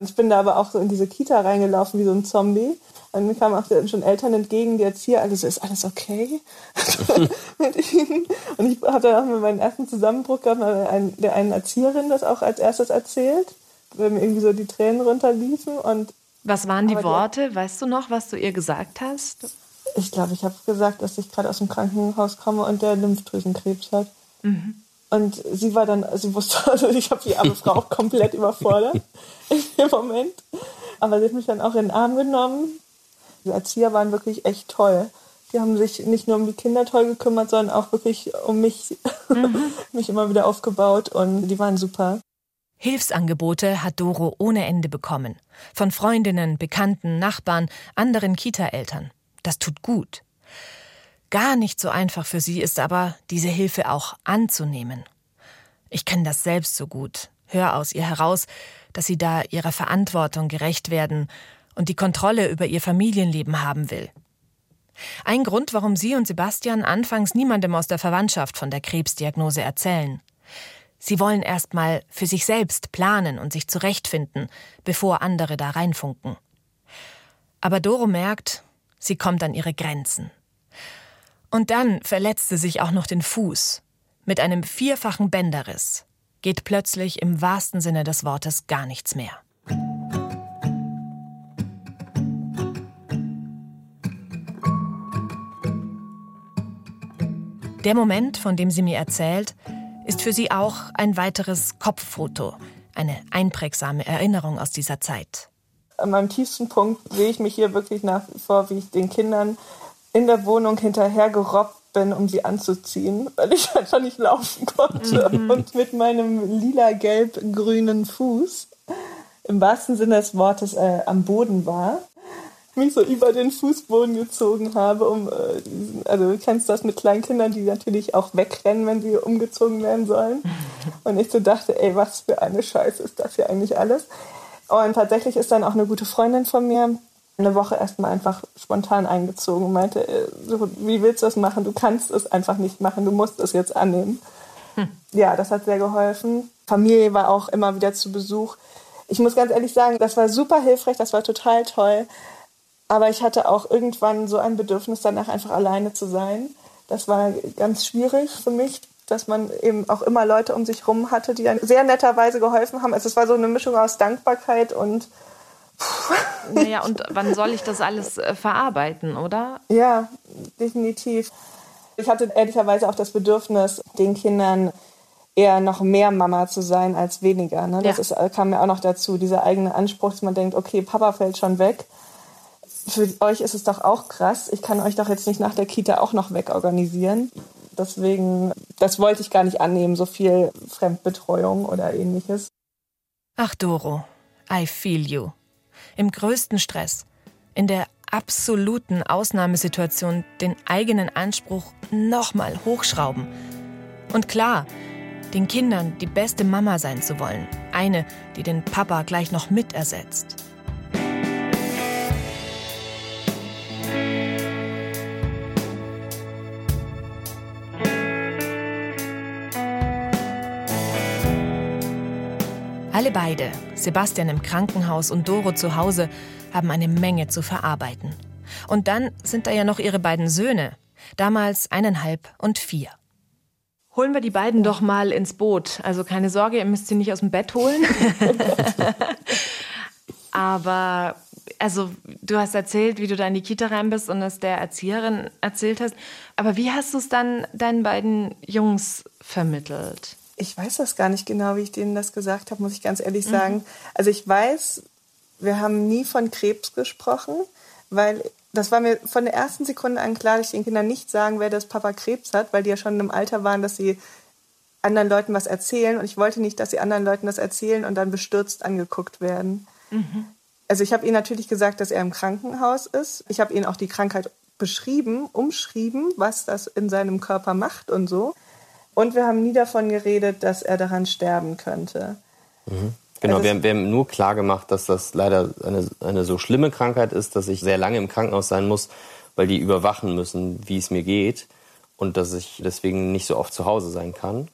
[0.00, 2.78] Ich bin da aber auch so in diese Kita reingelaufen wie so ein Zombie.
[3.12, 6.40] Und mir kamen auch schon Eltern entgegen, die Erzieher, alle so, ist alles okay
[7.58, 8.26] mit ihnen?
[8.56, 12.42] Und ich habe dann auch mit meinem ersten Zusammenbruch gehabt, der einen Erzieherin das auch
[12.42, 13.54] als erstes erzählt,
[13.94, 15.78] weil mir irgendwie so die Tränen runterliefen.
[15.78, 16.12] Und
[16.44, 17.48] was waren die Worte?
[17.48, 19.50] Die, weißt du noch, was du ihr gesagt hast?
[19.96, 23.92] Ich glaube, ich habe gesagt, dass ich gerade aus dem Krankenhaus komme und der Lymphdrüsenkrebs
[23.92, 24.08] hat.
[24.42, 24.82] Mhm.
[25.10, 29.00] Und sie war dann, sie wusste, also ich habe die arme Frau auch komplett überfordert
[29.48, 30.34] in dem Moment.
[31.00, 32.68] Aber sie hat mich dann auch in den Arm genommen.
[33.44, 35.10] Die Erzieher waren wirklich echt toll.
[35.52, 38.96] Die haben sich nicht nur um die Kinder toll gekümmert, sondern auch wirklich um mich,
[39.28, 39.72] mhm.
[39.92, 42.20] mich immer wieder aufgebaut und die waren super.
[42.84, 45.36] Hilfsangebote hat Doro ohne Ende bekommen.
[45.72, 49.10] Von Freundinnen, Bekannten, Nachbarn, anderen Kita-Eltern.
[49.42, 50.22] Das tut gut.
[51.30, 55.02] Gar nicht so einfach für sie ist aber, diese Hilfe auch anzunehmen.
[55.88, 57.30] Ich kenne das selbst so gut.
[57.46, 58.44] Hör aus ihr heraus,
[58.92, 61.28] dass sie da ihrer Verantwortung gerecht werden
[61.74, 64.10] und die Kontrolle über ihr Familienleben haben will.
[65.24, 70.20] Ein Grund, warum sie und Sebastian anfangs niemandem aus der Verwandtschaft von der Krebsdiagnose erzählen.
[71.06, 74.48] Sie wollen erst mal für sich selbst planen und sich zurechtfinden,
[74.84, 76.38] bevor andere da reinfunken.
[77.60, 78.64] Aber Doro merkt,
[78.98, 80.30] sie kommt an ihre Grenzen.
[81.50, 83.82] Und dann verletzt sie sich auch noch den Fuß.
[84.24, 86.06] Mit einem vierfachen Bänderriss
[86.40, 89.32] geht plötzlich im wahrsten Sinne des Wortes gar nichts mehr.
[97.84, 99.54] Der Moment, von dem sie mir erzählt,
[100.04, 102.54] ist für sie auch ein weiteres Kopffoto,
[102.94, 105.48] eine einprägsame Erinnerung aus dieser Zeit.
[105.96, 109.08] An meinem tiefsten Punkt sehe ich mich hier wirklich nach wie vor, wie ich den
[109.10, 109.56] Kindern
[110.12, 115.28] in der Wohnung hinterher gerobbt bin, um sie anzuziehen, weil ich einfach nicht laufen konnte.
[115.30, 115.50] Mhm.
[115.50, 118.68] Und mit meinem lila-gelb-grünen Fuß
[119.44, 122.00] im wahrsten Sinne des Wortes äh, am Boden war
[122.76, 127.22] mich so über den Fußboden gezogen habe, um, äh, also du kennst das mit kleinen
[127.22, 130.42] Kindern, die natürlich auch wegrennen, wenn sie umgezogen werden sollen.
[131.04, 134.06] Und ich so dachte, ey, was für eine Scheiße ist das hier eigentlich alles?
[134.68, 136.98] Und tatsächlich ist dann auch eine gute Freundin von mir
[137.36, 140.28] eine Woche erstmal einfach spontan eingezogen und meinte, äh,
[140.78, 141.64] wie willst du das machen?
[141.64, 144.20] Du kannst es einfach nicht machen, du musst es jetzt annehmen.
[144.76, 144.88] Hm.
[145.12, 146.50] Ja, das hat sehr geholfen.
[146.66, 148.56] Familie war auch immer wieder zu Besuch.
[149.08, 152.06] Ich muss ganz ehrlich sagen, das war super hilfreich, das war total toll.
[152.88, 156.50] Aber ich hatte auch irgendwann so ein Bedürfnis danach, einfach alleine zu sein.
[156.88, 158.82] Das war ganz schwierig für mich.
[159.06, 162.82] dass man eben auch immer Leute um sich herum hatte, die dann sehr netterweise geholfen
[162.82, 162.94] haben.
[162.94, 165.08] Also es war so eine Mischung aus Dankbarkeit und
[166.54, 169.60] naja, und wann soll ich das alles äh, verarbeiten, oder?
[169.68, 170.08] Ja,
[170.58, 171.32] definitiv.
[171.96, 174.72] Ich hatte ehrlicherweise auch das Bedürfnis, den Kindern
[175.36, 177.66] eher noch mehr Mama zu sein als weniger.
[177.66, 177.82] Ne?
[177.82, 178.16] Das ja.
[178.16, 181.36] ist, kam mir auch noch dazu, dieser eigene Anspruch, dass man denkt, okay, Papa fällt
[181.36, 181.84] schon weg.
[182.86, 184.48] Für euch ist es doch auch krass.
[184.52, 187.30] Ich kann euch doch jetzt nicht nach der Kita auch noch wegorganisieren.
[187.76, 192.48] Deswegen, das wollte ich gar nicht annehmen, so viel Fremdbetreuung oder ähnliches.
[193.36, 194.04] Ach, Doro,
[194.50, 195.30] I feel you.
[195.96, 197.04] Im größten Stress,
[197.54, 203.26] in der absoluten Ausnahmesituation den eigenen Anspruch nochmal hochschrauben.
[204.12, 204.66] Und klar,
[205.32, 207.48] den Kindern die beste Mama sein zu wollen.
[207.72, 210.43] Eine, die den Papa gleich noch mit ersetzt.
[223.04, 226.08] Alle beide, Sebastian im Krankenhaus und Doro zu Hause,
[226.54, 228.14] haben eine Menge zu verarbeiten.
[228.66, 230.72] Und dann sind da ja noch ihre beiden Söhne,
[231.18, 232.88] damals eineinhalb und vier.
[233.94, 235.80] Holen wir die beiden doch mal ins Boot.
[235.82, 237.82] Also keine Sorge, ihr müsst sie nicht aus dem Bett holen.
[240.30, 241.16] Aber
[241.58, 241.90] also
[242.22, 245.28] du hast erzählt, wie du da in die Kita rein bist und es der Erzieherin
[245.42, 245.94] erzählt hast.
[246.36, 250.16] Aber wie hast du es dann deinen beiden Jungs vermittelt?
[250.36, 253.00] Ich weiß das gar nicht genau, wie ich denen das gesagt habe, muss ich ganz
[253.00, 253.30] ehrlich mhm.
[253.30, 253.54] sagen.
[253.56, 253.64] Mhm.
[253.94, 254.82] Also ich weiß,
[255.38, 257.34] wir haben nie von Krebs gesprochen,
[257.90, 261.10] weil das war mir von der ersten Sekunde an klar, dass ich den Kindern nicht
[261.10, 263.98] sagen werde, dass Papa Krebs hat, weil die ja schon im Alter waren, dass sie
[264.82, 265.98] anderen Leuten was erzählen.
[265.98, 269.66] Und ich wollte nicht, dass sie anderen Leuten das erzählen und dann bestürzt angeguckt werden.
[269.90, 270.26] Mhm.
[270.68, 273.24] Also ich habe ihnen natürlich gesagt, dass er im Krankenhaus ist.
[273.28, 278.06] Ich habe ihnen auch die Krankheit beschrieben, umschrieben, was das in seinem Körper macht und
[278.06, 278.34] so.
[278.94, 282.16] Und wir haben nie davon geredet, dass er daran sterben könnte.
[282.66, 282.94] Mhm.
[283.20, 286.70] Genau, also wir, wir, haben nur klar gemacht, dass das leider eine, eine so schlimme
[286.70, 288.88] Krankheit ist, dass ich sehr lange im Krankenhaus sein muss,
[289.34, 291.46] weil die überwachen müssen, wie es mir geht
[291.96, 294.48] und dass ich deswegen nicht so oft zu Hause sein kann.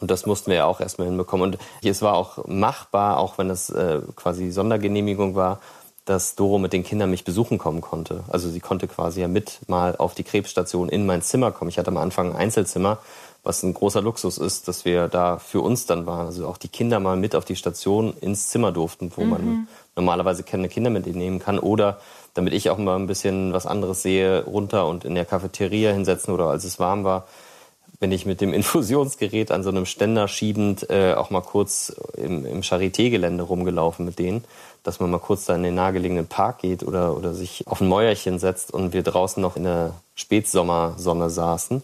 [0.00, 1.52] Und das mussten wir ja auch erstmal hinbekommen.
[1.52, 5.60] Und es war auch machbar, auch wenn das äh, quasi Sondergenehmigung war,
[6.04, 8.24] dass Doro mit den Kindern mich besuchen kommen konnte.
[8.28, 11.70] Also sie konnte quasi ja mit mal auf die Krebsstation in mein Zimmer kommen.
[11.70, 12.98] Ich hatte am Anfang ein Einzelzimmer
[13.44, 16.26] was ein großer Luxus ist, dass wir da für uns dann waren.
[16.26, 19.30] Also auch die Kinder mal mit auf die Station ins Zimmer durften, wo mhm.
[19.30, 21.58] man normalerweise keine Kinder mit nehmen kann.
[21.58, 22.00] Oder
[22.32, 26.32] damit ich auch mal ein bisschen was anderes sehe, runter und in der Cafeteria hinsetzen
[26.32, 27.26] oder als es warm war,
[28.00, 32.46] bin ich mit dem Infusionsgerät an so einem Ständer schiebend äh, auch mal kurz im,
[32.46, 34.42] im Charité-Gelände rumgelaufen mit denen,
[34.82, 37.88] dass man mal kurz da in den nahegelegenen Park geht oder, oder sich auf ein
[37.88, 41.82] Mäuerchen setzt und wir draußen noch in der Spätsommersonne saßen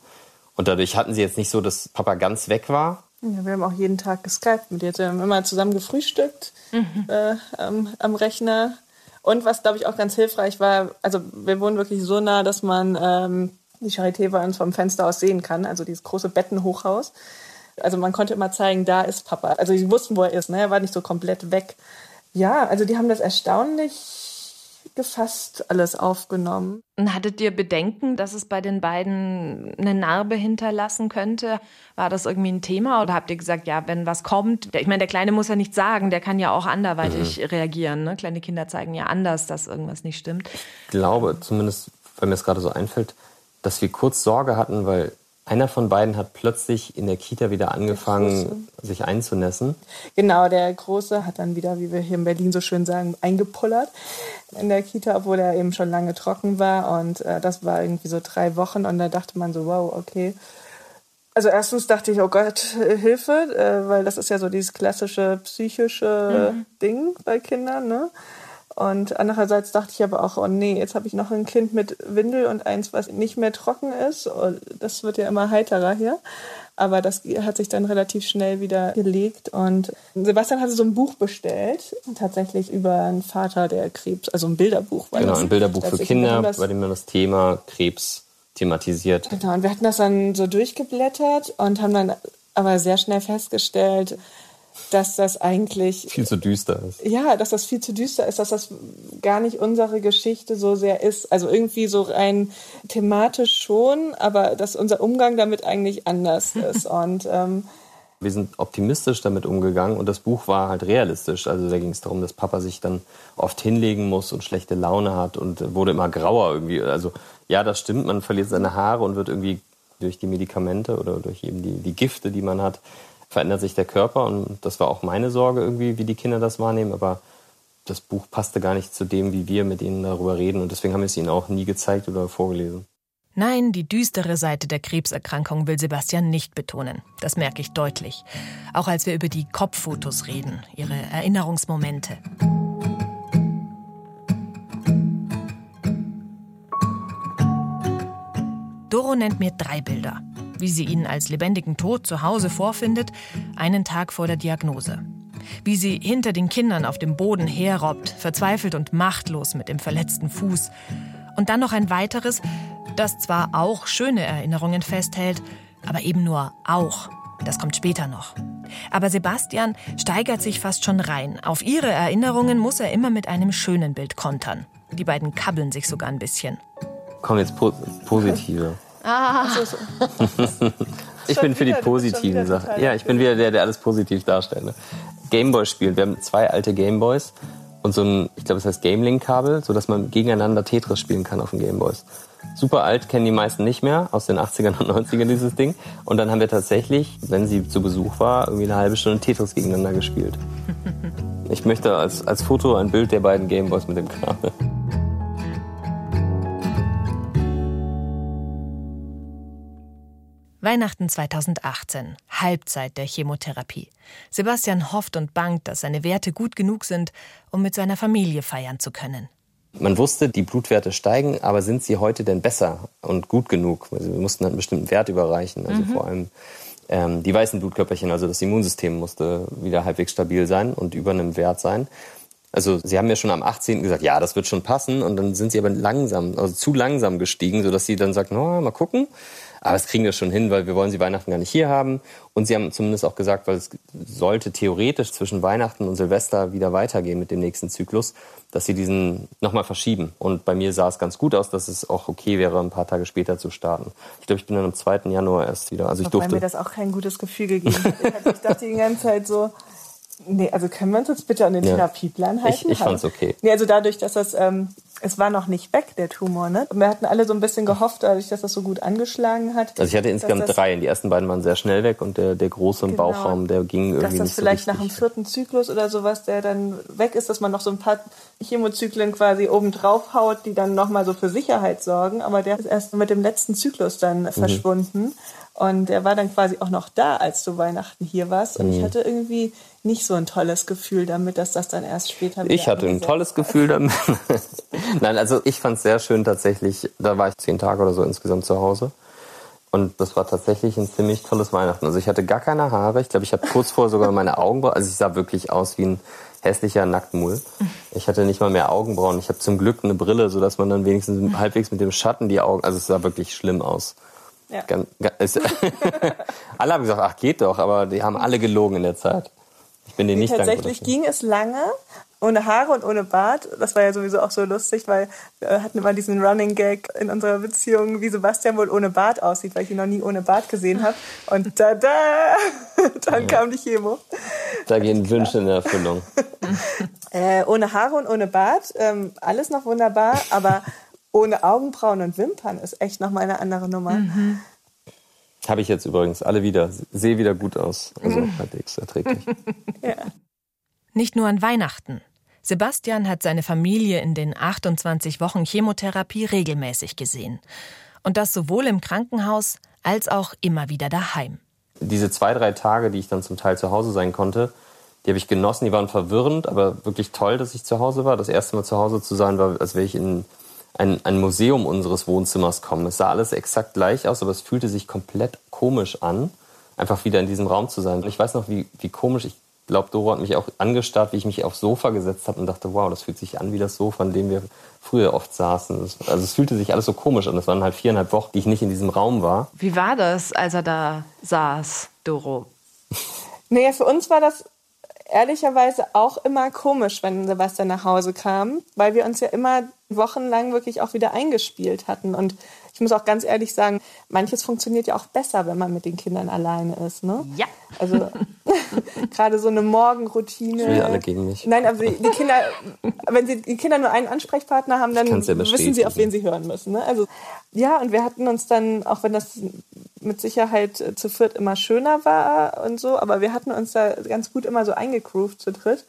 [0.61, 3.05] und dadurch hatten sie jetzt nicht so, dass Papa ganz weg war.
[3.23, 4.93] Ja, wir haben auch jeden Tag geskypt mit ihr.
[4.95, 7.07] Wir haben immer zusammen gefrühstückt mhm.
[7.09, 8.77] äh, am, am, Rechner.
[9.23, 12.63] Und was, glaube ich, auch ganz hilfreich war, also wir wohnen wirklich so nah, dass
[12.63, 17.15] man ähm, die Charité bei uns vom Fenster aus sehen kann, also dieses große Bettenhochhaus.
[17.81, 19.53] Also man konnte immer zeigen, da ist Papa.
[19.53, 20.61] Also sie wussten, wo er ist, ne?
[20.61, 21.75] er war nicht so komplett weg.
[22.35, 23.95] Ja, also die haben das erstaunlich
[25.01, 26.83] gefasst alles aufgenommen.
[26.97, 31.59] Und hattet ihr Bedenken, dass es bei den beiden eine Narbe hinterlassen könnte?
[31.97, 34.99] War das irgendwie ein Thema oder habt ihr gesagt, ja, wenn was kommt, ich meine,
[34.99, 37.45] der Kleine muss ja nichts sagen, der kann ja auch anderweitig mhm.
[37.45, 38.05] reagieren.
[38.05, 38.17] Ne?
[38.17, 40.51] Kleine Kinder zeigen ja anders, dass irgendwas nicht stimmt.
[40.53, 43.15] Ich glaube, zumindest, weil mir es gerade so einfällt,
[43.63, 45.13] dass wir kurz Sorge hatten, weil
[45.51, 49.75] einer von beiden hat plötzlich in der Kita wieder angefangen, sich einzunässen.
[50.15, 53.89] Genau, der Große hat dann wieder, wie wir hier in Berlin so schön sagen, eingepullert
[54.61, 57.01] in der Kita, obwohl er eben schon lange trocken war.
[57.01, 58.87] Und äh, das war irgendwie so drei Wochen.
[58.87, 60.35] Und da dachte man so, wow, okay.
[61.35, 62.61] Also erstens dachte ich, oh Gott,
[62.99, 66.67] Hilfe, äh, weil das ist ja so dieses klassische psychische mhm.
[66.81, 67.89] Ding bei Kindern.
[67.89, 68.11] Ne?
[68.81, 71.99] Und andererseits dachte ich aber auch, oh nee, jetzt habe ich noch ein Kind mit
[72.03, 74.27] Windel und eins, was nicht mehr trocken ist.
[74.27, 76.19] Und das wird ja immer heiterer hier.
[76.77, 79.51] Aber das hat sich dann relativ schnell wieder gelegt.
[79.51, 84.57] Und Sebastian hatte so ein Buch bestellt, tatsächlich über einen Vater, der Krebs, also ein
[84.57, 85.09] Bilderbuch.
[85.11, 89.29] Genau, ein Bilderbuch für Kinder, bei dem man das Thema Krebs thematisiert.
[89.29, 92.15] Genau, und wir hatten das dann so durchgeblättert und haben dann
[92.55, 94.17] aber sehr schnell festgestellt,
[94.91, 97.05] dass das eigentlich viel zu düster ist.
[97.05, 98.69] Ja, dass das viel zu düster ist, dass das
[99.23, 101.33] gar nicht unsere Geschichte so sehr ist.
[101.33, 102.51] Also irgendwie so rein
[102.89, 106.87] thematisch schon, aber dass unser Umgang damit eigentlich anders ist.
[106.87, 107.65] Und ähm,
[108.23, 111.47] wir sind optimistisch damit umgegangen und das Buch war halt realistisch.
[111.47, 113.01] Also da ging es darum, dass Papa sich dann
[113.37, 116.83] oft hinlegen muss und schlechte Laune hat und wurde immer grauer irgendwie.
[116.83, 117.13] Also
[117.49, 119.61] ja, das stimmt, man verliert seine Haare und wird irgendwie
[120.01, 122.81] Durch die Medikamente oder durch eben die, die Gifte, die man hat,
[123.31, 124.27] verändert sich der Körper.
[124.27, 126.93] Und das war auch meine Sorge irgendwie, wie die Kinder das wahrnehmen.
[126.93, 127.23] Aber
[127.87, 130.61] das Buch passte gar nicht zu dem, wie wir mit ihnen darüber reden.
[130.61, 132.85] Und deswegen haben wir es ihnen auch nie gezeigt oder vorgelesen.
[133.37, 137.03] Nein, die düstere Seite der Krebserkrankung will Sebastian nicht betonen.
[137.21, 138.25] Das merke ich deutlich.
[138.75, 142.19] Auch als wir über die Kopffotos reden, ihre Erinnerungsmomente.
[148.91, 150.21] Doro nennt mir drei Bilder.
[150.61, 153.13] Wie sie ihn als lebendigen Tod zu Hause vorfindet,
[153.57, 155.03] einen Tag vor der Diagnose.
[155.65, 160.29] Wie sie hinter den Kindern auf dem Boden herrobbt, verzweifelt und machtlos mit dem verletzten
[160.29, 160.71] Fuß.
[161.37, 162.43] Und dann noch ein weiteres,
[162.97, 165.43] das zwar auch schöne Erinnerungen festhält,
[165.87, 167.09] aber eben nur auch.
[167.45, 168.35] Das kommt später noch.
[168.91, 171.41] Aber Sebastian steigert sich fast schon rein.
[171.43, 174.67] Auf ihre Erinnerungen muss er immer mit einem schönen Bild kontern.
[174.93, 176.59] Die beiden kabbeln sich sogar ein bisschen.
[177.23, 177.73] Kommen jetzt po
[178.05, 178.77] positive.
[179.03, 179.47] Ah.
[181.29, 182.81] ich bin für die positiven Sachen.
[182.81, 184.65] Ja, ich bin wieder der, der alles positiv darstellt.
[184.65, 184.75] Ne?
[185.31, 185.97] Gameboy spielen.
[185.97, 187.33] Wir haben zwei alte Gameboys
[187.83, 191.51] und so ein, ich glaube, es heißt Gamelink-Kabel, sodass man gegeneinander Tetris spielen kann auf
[191.51, 192.05] den Gameboys.
[192.55, 195.75] Super alt, kennen die meisten nicht mehr, aus den 80ern und 90ern dieses Ding.
[196.05, 199.55] Und dann haben wir tatsächlich, wenn sie zu Besuch war, irgendwie eine halbe Stunde Tetris
[199.55, 200.35] gegeneinander gespielt.
[201.53, 204.53] Ich möchte als, als Foto ein Bild der beiden Gameboys mit dem Kabel.
[210.63, 213.89] Weihnachten 2018, Halbzeit der Chemotherapie.
[214.31, 217.13] Sebastian hofft und bangt, dass seine Werte gut genug sind,
[217.51, 219.31] um mit seiner Familie feiern zu können.
[219.73, 223.89] Man wusste, die Blutwerte steigen, aber sind sie heute denn besser und gut genug?
[223.91, 225.87] Also wir mussten einen bestimmten Wert überreichen, also mhm.
[225.87, 226.31] vor allem
[226.91, 231.37] ähm, die weißen Blutkörperchen, also das Immunsystem musste wieder halbwegs stabil sein und über einem
[231.37, 231.89] Wert sein.
[232.53, 233.83] Also sie haben mir schon am 18.
[233.83, 237.19] gesagt, ja, das wird schon passen und dann sind sie aber langsam, also zu langsam
[237.19, 239.07] gestiegen, sodass sie dann sagt, no, mal gucken.
[239.61, 242.01] Aber das kriegen wir schon hin, weil wir wollen sie Weihnachten gar nicht hier haben.
[242.33, 246.73] Und sie haben zumindest auch gesagt, weil es sollte theoretisch zwischen Weihnachten und Silvester wieder
[246.73, 248.15] weitergehen mit dem nächsten Zyklus,
[248.51, 250.13] dass sie diesen nochmal verschieben.
[250.19, 252.87] Und bei mir sah es ganz gut aus, dass es auch okay wäre, ein paar
[252.87, 253.93] Tage später zu starten.
[254.21, 255.11] Ich glaube, ich bin dann am 2.
[255.11, 255.89] Januar erst wieder.
[255.89, 256.35] Also ich Wobei durfte.
[256.37, 258.35] mir das auch kein gutes Gefühl gegeben hat.
[258.35, 259.51] Ich dachte die ganze Zeit so,
[260.27, 261.77] Nee, also können wir uns jetzt bitte an den ja.
[261.77, 262.67] Therapieplan halten?
[262.67, 263.35] Ich, ich fand's okay.
[263.41, 264.69] Nee, also dadurch, dass das, ähm,
[265.03, 266.67] es war noch nicht weg, der Tumor, ne?
[266.71, 269.79] Und wir hatten alle so ein bisschen gehofft, dadurch, dass das so gut angeschlagen hat.
[269.79, 270.77] Also ich hatte insgesamt drei.
[270.77, 273.65] Die ersten beiden waren sehr schnell weg und der, der große im genau, Bauchraum, der
[273.65, 276.79] ging irgendwie dass das nicht vielleicht so nach dem vierten Zyklus oder sowas, der dann
[276.89, 278.01] weg ist, dass man noch so ein paar
[278.43, 282.23] Chemozyklen quasi oben drauf haut, die dann nochmal so für Sicherheit sorgen.
[282.23, 284.33] Aber der ist erst mit dem letzten Zyklus dann mhm.
[284.33, 285.15] verschwunden.
[285.61, 288.59] Und er war dann quasi auch noch da, als du Weihnachten hier warst.
[288.59, 288.73] Und mhm.
[288.73, 292.67] ich hatte irgendwie nicht so ein tolles Gefühl damit, dass das dann erst später Ich
[292.67, 293.93] hatte ein tolles Gefühl damit.
[295.03, 296.89] Nein, also ich fand es sehr schön tatsächlich.
[296.99, 298.91] Da war ich zehn Tage oder so insgesamt zu Hause.
[299.71, 301.85] Und das war tatsächlich ein ziemlich tolles Weihnachten.
[301.85, 303.03] Also ich hatte gar keine Haare.
[303.03, 304.73] Ich glaube, ich habe kurz vorher sogar meine Augenbrauen.
[304.73, 306.01] Also ich sah wirklich aus wie ein
[306.41, 307.39] hässlicher Nacktmull.
[307.91, 309.19] Ich hatte nicht mal mehr Augenbrauen.
[309.19, 312.41] Ich habe zum Glück eine Brille, sodass man dann wenigstens halbwegs mit dem Schatten die
[312.41, 312.65] Augen.
[312.65, 313.95] Also es sah wirklich schlimm aus.
[314.51, 314.63] Ja.
[314.67, 315.39] Ganz, ganz,
[316.59, 319.31] alle haben gesagt, ach geht doch, aber die haben alle gelogen in der Zeit.
[319.87, 321.61] Ich bin denen nicht Tatsächlich ging es lange,
[322.21, 323.49] ohne Haare und ohne Bart.
[323.59, 325.09] Das war ja sowieso auch so lustig, weil
[325.41, 329.55] wir hatten immer diesen Running Gag in unserer Beziehung, wie Sebastian wohl ohne Bart aussieht,
[329.55, 330.95] weil ich ihn noch nie ohne Bart gesehen habe.
[331.27, 331.89] Und da da,
[333.05, 333.27] dann ja.
[333.27, 333.99] kam die Chemo.
[334.67, 336.03] Da gehen Wünsche in Erfüllung.
[337.11, 340.63] äh, ohne Haare und ohne Bart, ähm, alles noch wunderbar, aber
[341.13, 343.93] ohne Augenbrauen und Wimpern ist echt noch mal eine andere Nummer.
[343.93, 344.41] Mhm.
[345.49, 346.71] Habe ich jetzt übrigens alle wieder.
[346.93, 347.95] Sehe wieder gut aus.
[348.03, 348.39] Also mhm.
[348.39, 349.25] halbwegs erträglich.
[349.83, 349.97] ja.
[350.93, 352.01] Nicht nur an Weihnachten.
[352.43, 357.41] Sebastian hat seine Familie in den 28 Wochen Chemotherapie regelmäßig gesehen.
[358.03, 361.39] Und das sowohl im Krankenhaus als auch immer wieder daheim.
[361.81, 364.53] Diese zwei, drei Tage, die ich dann zum Teil zu Hause sein konnte,
[365.05, 365.65] die habe ich genossen.
[365.65, 368.17] Die waren verwirrend, aber wirklich toll, dass ich zu Hause war.
[368.17, 370.25] Das erste Mal zu Hause zu sein, war, als wäre ich in
[370.79, 372.87] ein, ein Museum unseres Wohnzimmers kommen.
[372.87, 376.31] Es sah alles exakt gleich aus, aber es fühlte sich komplett komisch an,
[376.77, 378.03] einfach wieder in diesem Raum zu sein.
[378.03, 379.35] Und ich weiß noch, wie, wie komisch, ich
[379.67, 382.75] glaube, Doro hat mich auch angestarrt, wie ich mich aufs Sofa gesetzt habe und dachte,
[382.75, 384.43] wow, das fühlt sich an wie das Sofa, an dem wir
[384.81, 385.81] früher oft saßen.
[385.81, 387.37] Also es fühlte sich alles so komisch an.
[387.37, 389.49] Es waren halt viereinhalb Wochen, die ich nicht in diesem Raum war.
[389.55, 392.47] Wie war das, als er da saß, Doro?
[393.49, 394.45] Naja, für uns war das
[395.13, 400.53] ehrlicherweise auch immer komisch, wenn Sebastian nach Hause kam, weil wir uns ja immer wochenlang
[400.53, 402.15] wirklich auch wieder eingespielt hatten.
[402.15, 402.35] Und
[402.81, 405.99] ich muss auch ganz ehrlich sagen, manches funktioniert ja auch besser, wenn man mit den
[405.99, 407.05] Kindern alleine ist.
[407.05, 407.27] Ne?
[407.37, 407.45] Ja.
[407.79, 408.11] Also
[409.11, 410.63] gerade so eine Morgenroutine.
[410.63, 411.47] Ich will alle gegen mich.
[411.47, 412.37] Nein, aber die Kinder,
[413.07, 416.23] wenn sie die Kinder nur einen Ansprechpartner haben, dann ja wissen sie, auf wen sie
[416.23, 416.73] hören müssen.
[416.73, 416.83] Ne?
[416.83, 417.07] Also
[417.53, 419.39] ja, und wir hatten uns dann, auch wenn das
[420.01, 423.91] mit Sicherheit äh, zu viert immer schöner war und so, aber wir hatten uns da
[423.91, 425.85] ganz gut immer so eingegroovt zu dritt.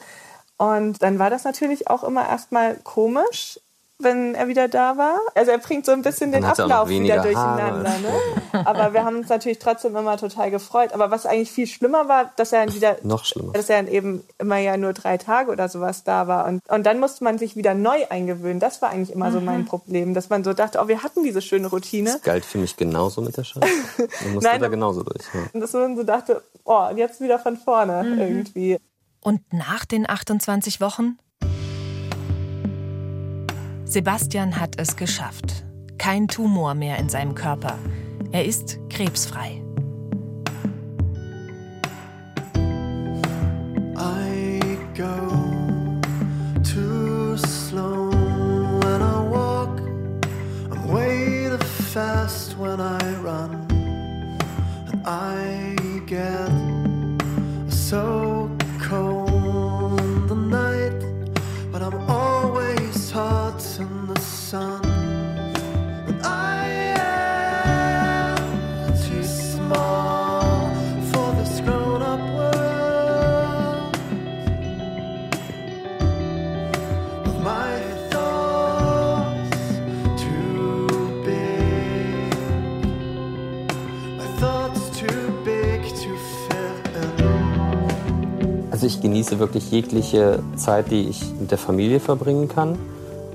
[0.58, 3.62] Und dann war das natürlich auch immer erstmal komisch,
[4.04, 5.20] wenn er wieder da war.
[5.36, 7.98] Also er bringt so ein bisschen den Ablauf wieder durcheinander.
[8.00, 8.66] Ne?
[8.66, 10.94] Aber wir haben uns natürlich trotzdem immer total gefreut.
[10.94, 13.92] Aber was eigentlich viel schlimmer war, dass er dann wieder noch schlimmer, dass er dann
[13.92, 17.38] eben immer ja nur drei Tage oder sowas da war und und dann musste man
[17.38, 18.60] sich wieder neu eingewöhnen.
[18.60, 19.34] Das war eigentlich immer mhm.
[19.34, 22.14] so mein Problem, dass man so dachte, oh, wir hatten diese schöne Routine.
[22.14, 23.68] Das galt für mich genauso mit der Schule.
[24.24, 25.24] Man musste Nein, da genauso durch.
[25.34, 25.42] Ja.
[25.54, 28.20] Und dass man so dachte, oh, jetzt wieder von vorne mhm.
[28.20, 28.78] irgendwie.
[29.22, 31.18] Und nach den 28 Wochen
[33.92, 35.66] Sebastian hat es geschafft.
[35.98, 37.78] Kein Tumor mehr in seinem Körper.
[38.32, 39.62] Er ist krebsfrei.
[57.92, 58.21] So
[64.52, 64.92] sun.
[88.82, 92.80] Also ich genieße wirklich jegliche Zeit, die ich mit der Familie verbringen kann.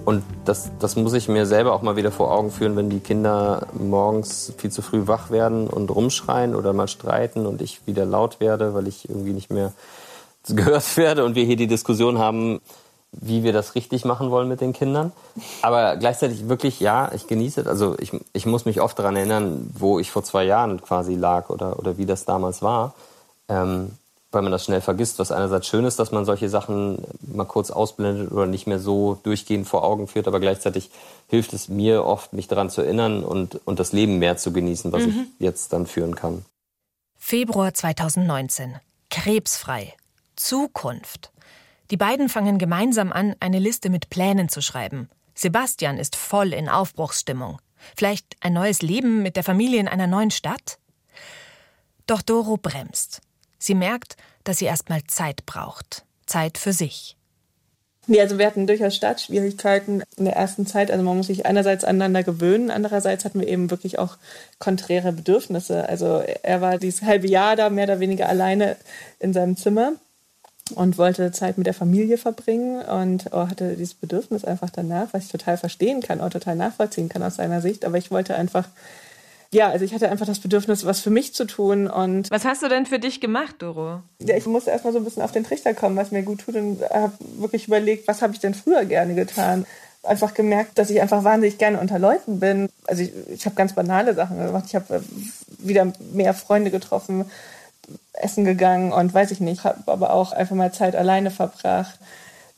[0.06, 3.00] Und das, das muss ich mir selber auch mal wieder vor Augen führen, wenn die
[3.00, 8.04] Kinder morgens viel zu früh wach werden und rumschreien oder mal streiten und ich wieder
[8.04, 9.72] laut werde, weil ich irgendwie nicht mehr
[10.48, 12.60] gehört werde und wir hier die Diskussion haben,
[13.10, 15.10] wie wir das richtig machen wollen mit den Kindern.
[15.62, 17.66] Aber gleichzeitig wirklich, ja, ich genieße es.
[17.66, 21.50] Also ich, ich muss mich oft daran erinnern, wo ich vor zwei Jahren quasi lag
[21.50, 22.94] oder, oder wie das damals war.
[23.48, 23.90] Ähm,
[24.32, 27.70] weil man das schnell vergisst, was einerseits schön ist, dass man solche Sachen mal kurz
[27.70, 30.90] ausblendet oder nicht mehr so durchgehend vor Augen führt, aber gleichzeitig
[31.28, 34.92] hilft es mir oft, mich daran zu erinnern und, und das Leben mehr zu genießen,
[34.92, 35.08] was mhm.
[35.38, 36.44] ich jetzt dann führen kann.
[37.16, 38.76] Februar 2019.
[39.10, 39.94] Krebsfrei.
[40.36, 41.32] Zukunft.
[41.90, 45.08] Die beiden fangen gemeinsam an, eine Liste mit Plänen zu schreiben.
[45.34, 47.58] Sebastian ist voll in Aufbruchsstimmung.
[47.96, 50.78] Vielleicht ein neues Leben mit der Familie in einer neuen Stadt?
[52.06, 53.20] Doch Doro bremst.
[53.58, 56.04] Sie merkt, dass sie erstmal Zeit braucht.
[56.26, 57.16] Zeit für sich.
[58.08, 60.92] Nee, also wir hatten durchaus Startschwierigkeiten in der ersten Zeit.
[60.92, 64.16] Also man muss sich einerseits aneinander gewöhnen, andererseits hatten wir eben wirklich auch
[64.60, 65.88] konträre Bedürfnisse.
[65.88, 68.76] Also er war dieses halbe Jahr da mehr oder weniger alleine
[69.18, 69.94] in seinem Zimmer
[70.76, 75.24] und wollte Zeit mit der Familie verbringen und oh, hatte dieses Bedürfnis einfach danach, was
[75.24, 77.84] ich total verstehen kann, auch total nachvollziehen kann aus seiner Sicht.
[77.84, 78.68] Aber ich wollte einfach
[79.56, 81.88] ja, also ich hatte einfach das Bedürfnis, was für mich zu tun.
[81.88, 84.02] Und was hast du denn für dich gemacht, Doro?
[84.18, 86.56] Ja, ich musste erstmal so ein bisschen auf den Trichter kommen, was mir gut tut
[86.56, 89.64] und habe wirklich überlegt, was habe ich denn früher gerne getan.
[90.02, 92.68] Einfach gemerkt, dass ich einfach wahnsinnig gerne unter Leuten bin.
[92.86, 94.64] Also ich, ich habe ganz banale Sachen gemacht.
[94.68, 95.00] Ich habe äh,
[95.58, 97.24] wieder mehr Freunde getroffen,
[98.12, 101.98] essen gegangen und weiß ich nicht, habe aber auch einfach mal Zeit alleine verbracht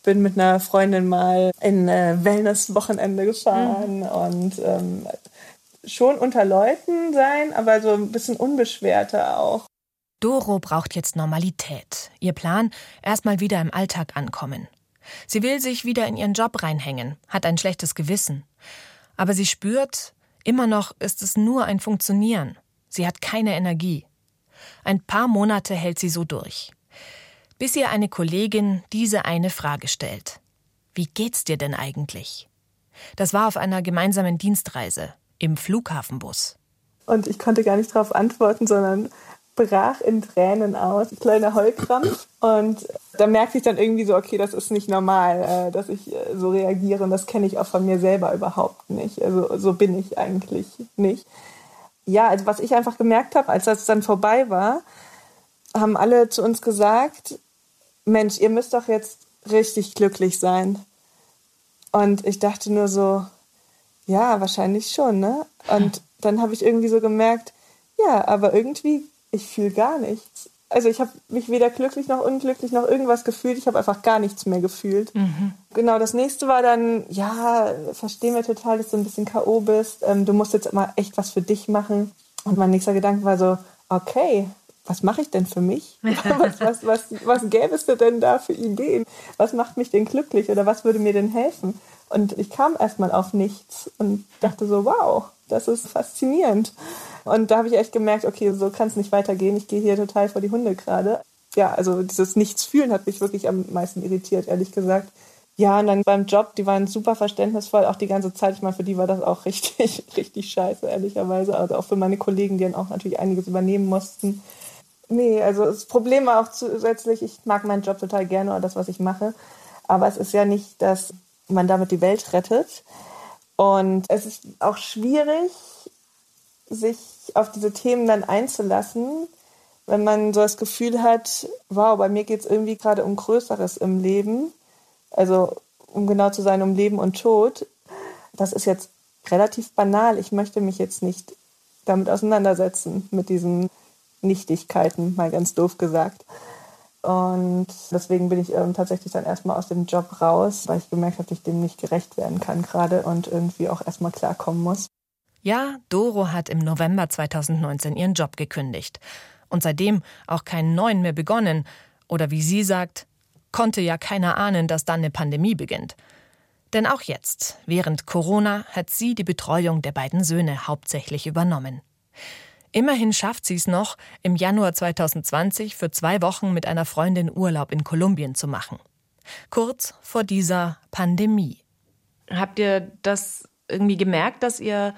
[0.05, 4.07] bin mit einer Freundin mal in äh, Wellness-Wochenende gefahren mhm.
[4.07, 5.07] und ähm,
[5.85, 9.67] schon unter Leuten sein, aber so ein bisschen unbeschwerter auch.
[10.21, 12.11] Doro braucht jetzt Normalität.
[12.19, 12.71] Ihr Plan,
[13.03, 14.67] erstmal wieder im Alltag ankommen.
[15.27, 18.45] Sie will sich wieder in ihren Job reinhängen, hat ein schlechtes Gewissen.
[19.17, 20.13] Aber sie spürt,
[20.45, 22.59] immer noch ist es nur ein Funktionieren.
[22.89, 24.07] Sie hat keine Energie.
[24.85, 26.73] Ein paar Monate hält sie so durch.
[27.59, 30.41] Bis ihr eine Kollegin diese eine Frage stellt.
[30.95, 32.49] Wie geht's dir denn eigentlich?
[33.15, 36.57] Das war auf einer gemeinsamen Dienstreise im Flughafenbus.
[37.07, 39.11] Und ich konnte gar nicht darauf antworten, sondern
[39.59, 42.27] brach in Tränen aus, kleiner Heulkrampf.
[42.41, 46.13] Und da merkte ich dann irgendwie so, okay, das ist nicht normal, äh, dass ich
[46.13, 47.05] äh, so reagiere.
[47.05, 49.21] Und das kenne ich auch von mir selber überhaupt nicht.
[49.23, 51.27] Also so bin ich eigentlich nicht.
[52.07, 54.83] Ja, also was ich einfach gemerkt habe, als das dann vorbei war,
[55.77, 57.39] haben alle zu uns gesagt,
[58.05, 60.79] Mensch, ihr müsst doch jetzt richtig glücklich sein.
[61.93, 63.27] Und ich dachte nur so,
[64.09, 65.47] ja, wahrscheinlich schon, ne?
[65.69, 67.53] Und dann habe ich irgendwie so gemerkt,
[67.99, 70.51] ja, aber irgendwie, ich fühle gar nichts.
[70.71, 73.59] Also ich habe mich weder glücklich noch unglücklich noch irgendwas gefühlt.
[73.59, 75.15] Ich habe einfach gar nichts mehr gefühlt.
[75.15, 75.53] Mhm.
[75.75, 79.61] Genau, das nächste war dann, ja, verstehen wir total, dass du ein bisschen K.O.
[79.61, 80.03] bist.
[80.03, 82.13] Ähm, du musst jetzt immer echt was für dich machen.
[82.45, 84.49] Und mein nächster Gedanke war so, okay,
[84.89, 85.99] was mache ich denn für mich?
[86.03, 89.05] Was, was, was, was gäbe es denn da für Ideen?
[89.37, 91.79] Was macht mich denn glücklich oder was würde mir denn helfen?
[92.09, 96.73] Und ich kam erstmal auf nichts und dachte so, wow, das ist faszinierend.
[97.25, 99.57] Und da habe ich echt gemerkt, okay, so kann es nicht weitergehen.
[99.57, 101.21] Ich gehe hier total vor die Hunde gerade.
[101.55, 105.13] Ja, also dieses Nichtsfühlen hat mich wirklich am meisten irritiert, ehrlich gesagt.
[105.57, 108.55] Ja, und dann beim Job, die waren super verständnisvoll, auch die ganze Zeit.
[108.55, 111.59] Ich meine, für die war das auch richtig, richtig scheiße, ehrlicherweise.
[111.59, 114.43] Also auch für meine Kollegen, die dann auch natürlich einiges übernehmen mussten.
[115.09, 118.77] Nee, also das Problem war auch zusätzlich, ich mag meinen Job total gerne oder das,
[118.77, 119.35] was ich mache.
[119.87, 121.15] Aber es ist ja nicht, dass
[121.49, 122.85] man damit die Welt rettet.
[123.57, 125.51] Und es ist auch schwierig,
[126.69, 126.99] sich
[127.35, 129.27] auf diese Themen dann einzulassen,
[129.87, 133.79] wenn man so das Gefühl hat, wow, bei mir geht es irgendwie gerade um Größeres
[133.79, 134.53] im Leben
[135.11, 135.57] also
[135.87, 137.67] um genau zu sein, um Leben und Tod.
[138.35, 138.91] Das ist jetzt
[139.31, 140.19] relativ banal.
[140.19, 141.35] Ich möchte mich jetzt nicht
[141.85, 143.71] damit auseinandersetzen, mit diesen
[144.23, 146.25] Nichtigkeiten, mal ganz doof gesagt.
[147.03, 151.19] Und deswegen bin ich ähm, tatsächlich dann erstmal aus dem Job raus, weil ich gemerkt
[151.19, 154.89] habe, dass ich dem nicht gerecht werden kann gerade und irgendwie auch erstmal klarkommen muss.
[155.43, 158.99] Ja, Doro hat im November 2019 ihren Job gekündigt
[159.49, 161.65] und seitdem auch keinen neuen mehr begonnen.
[162.09, 163.07] Oder wie sie sagt,
[163.53, 165.97] konnte ja keiner ahnen, dass dann eine Pandemie beginnt.
[166.73, 171.81] Denn auch jetzt, während Corona, hat sie die Betreuung der beiden Söhne hauptsächlich übernommen.
[172.73, 177.73] Immerhin schafft sie es noch, im Januar 2020 für zwei Wochen mit einer Freundin Urlaub
[177.73, 178.79] in Kolumbien zu machen.
[179.51, 181.59] Kurz vor dieser Pandemie.
[182.31, 184.95] Habt ihr das irgendwie gemerkt, dass ihr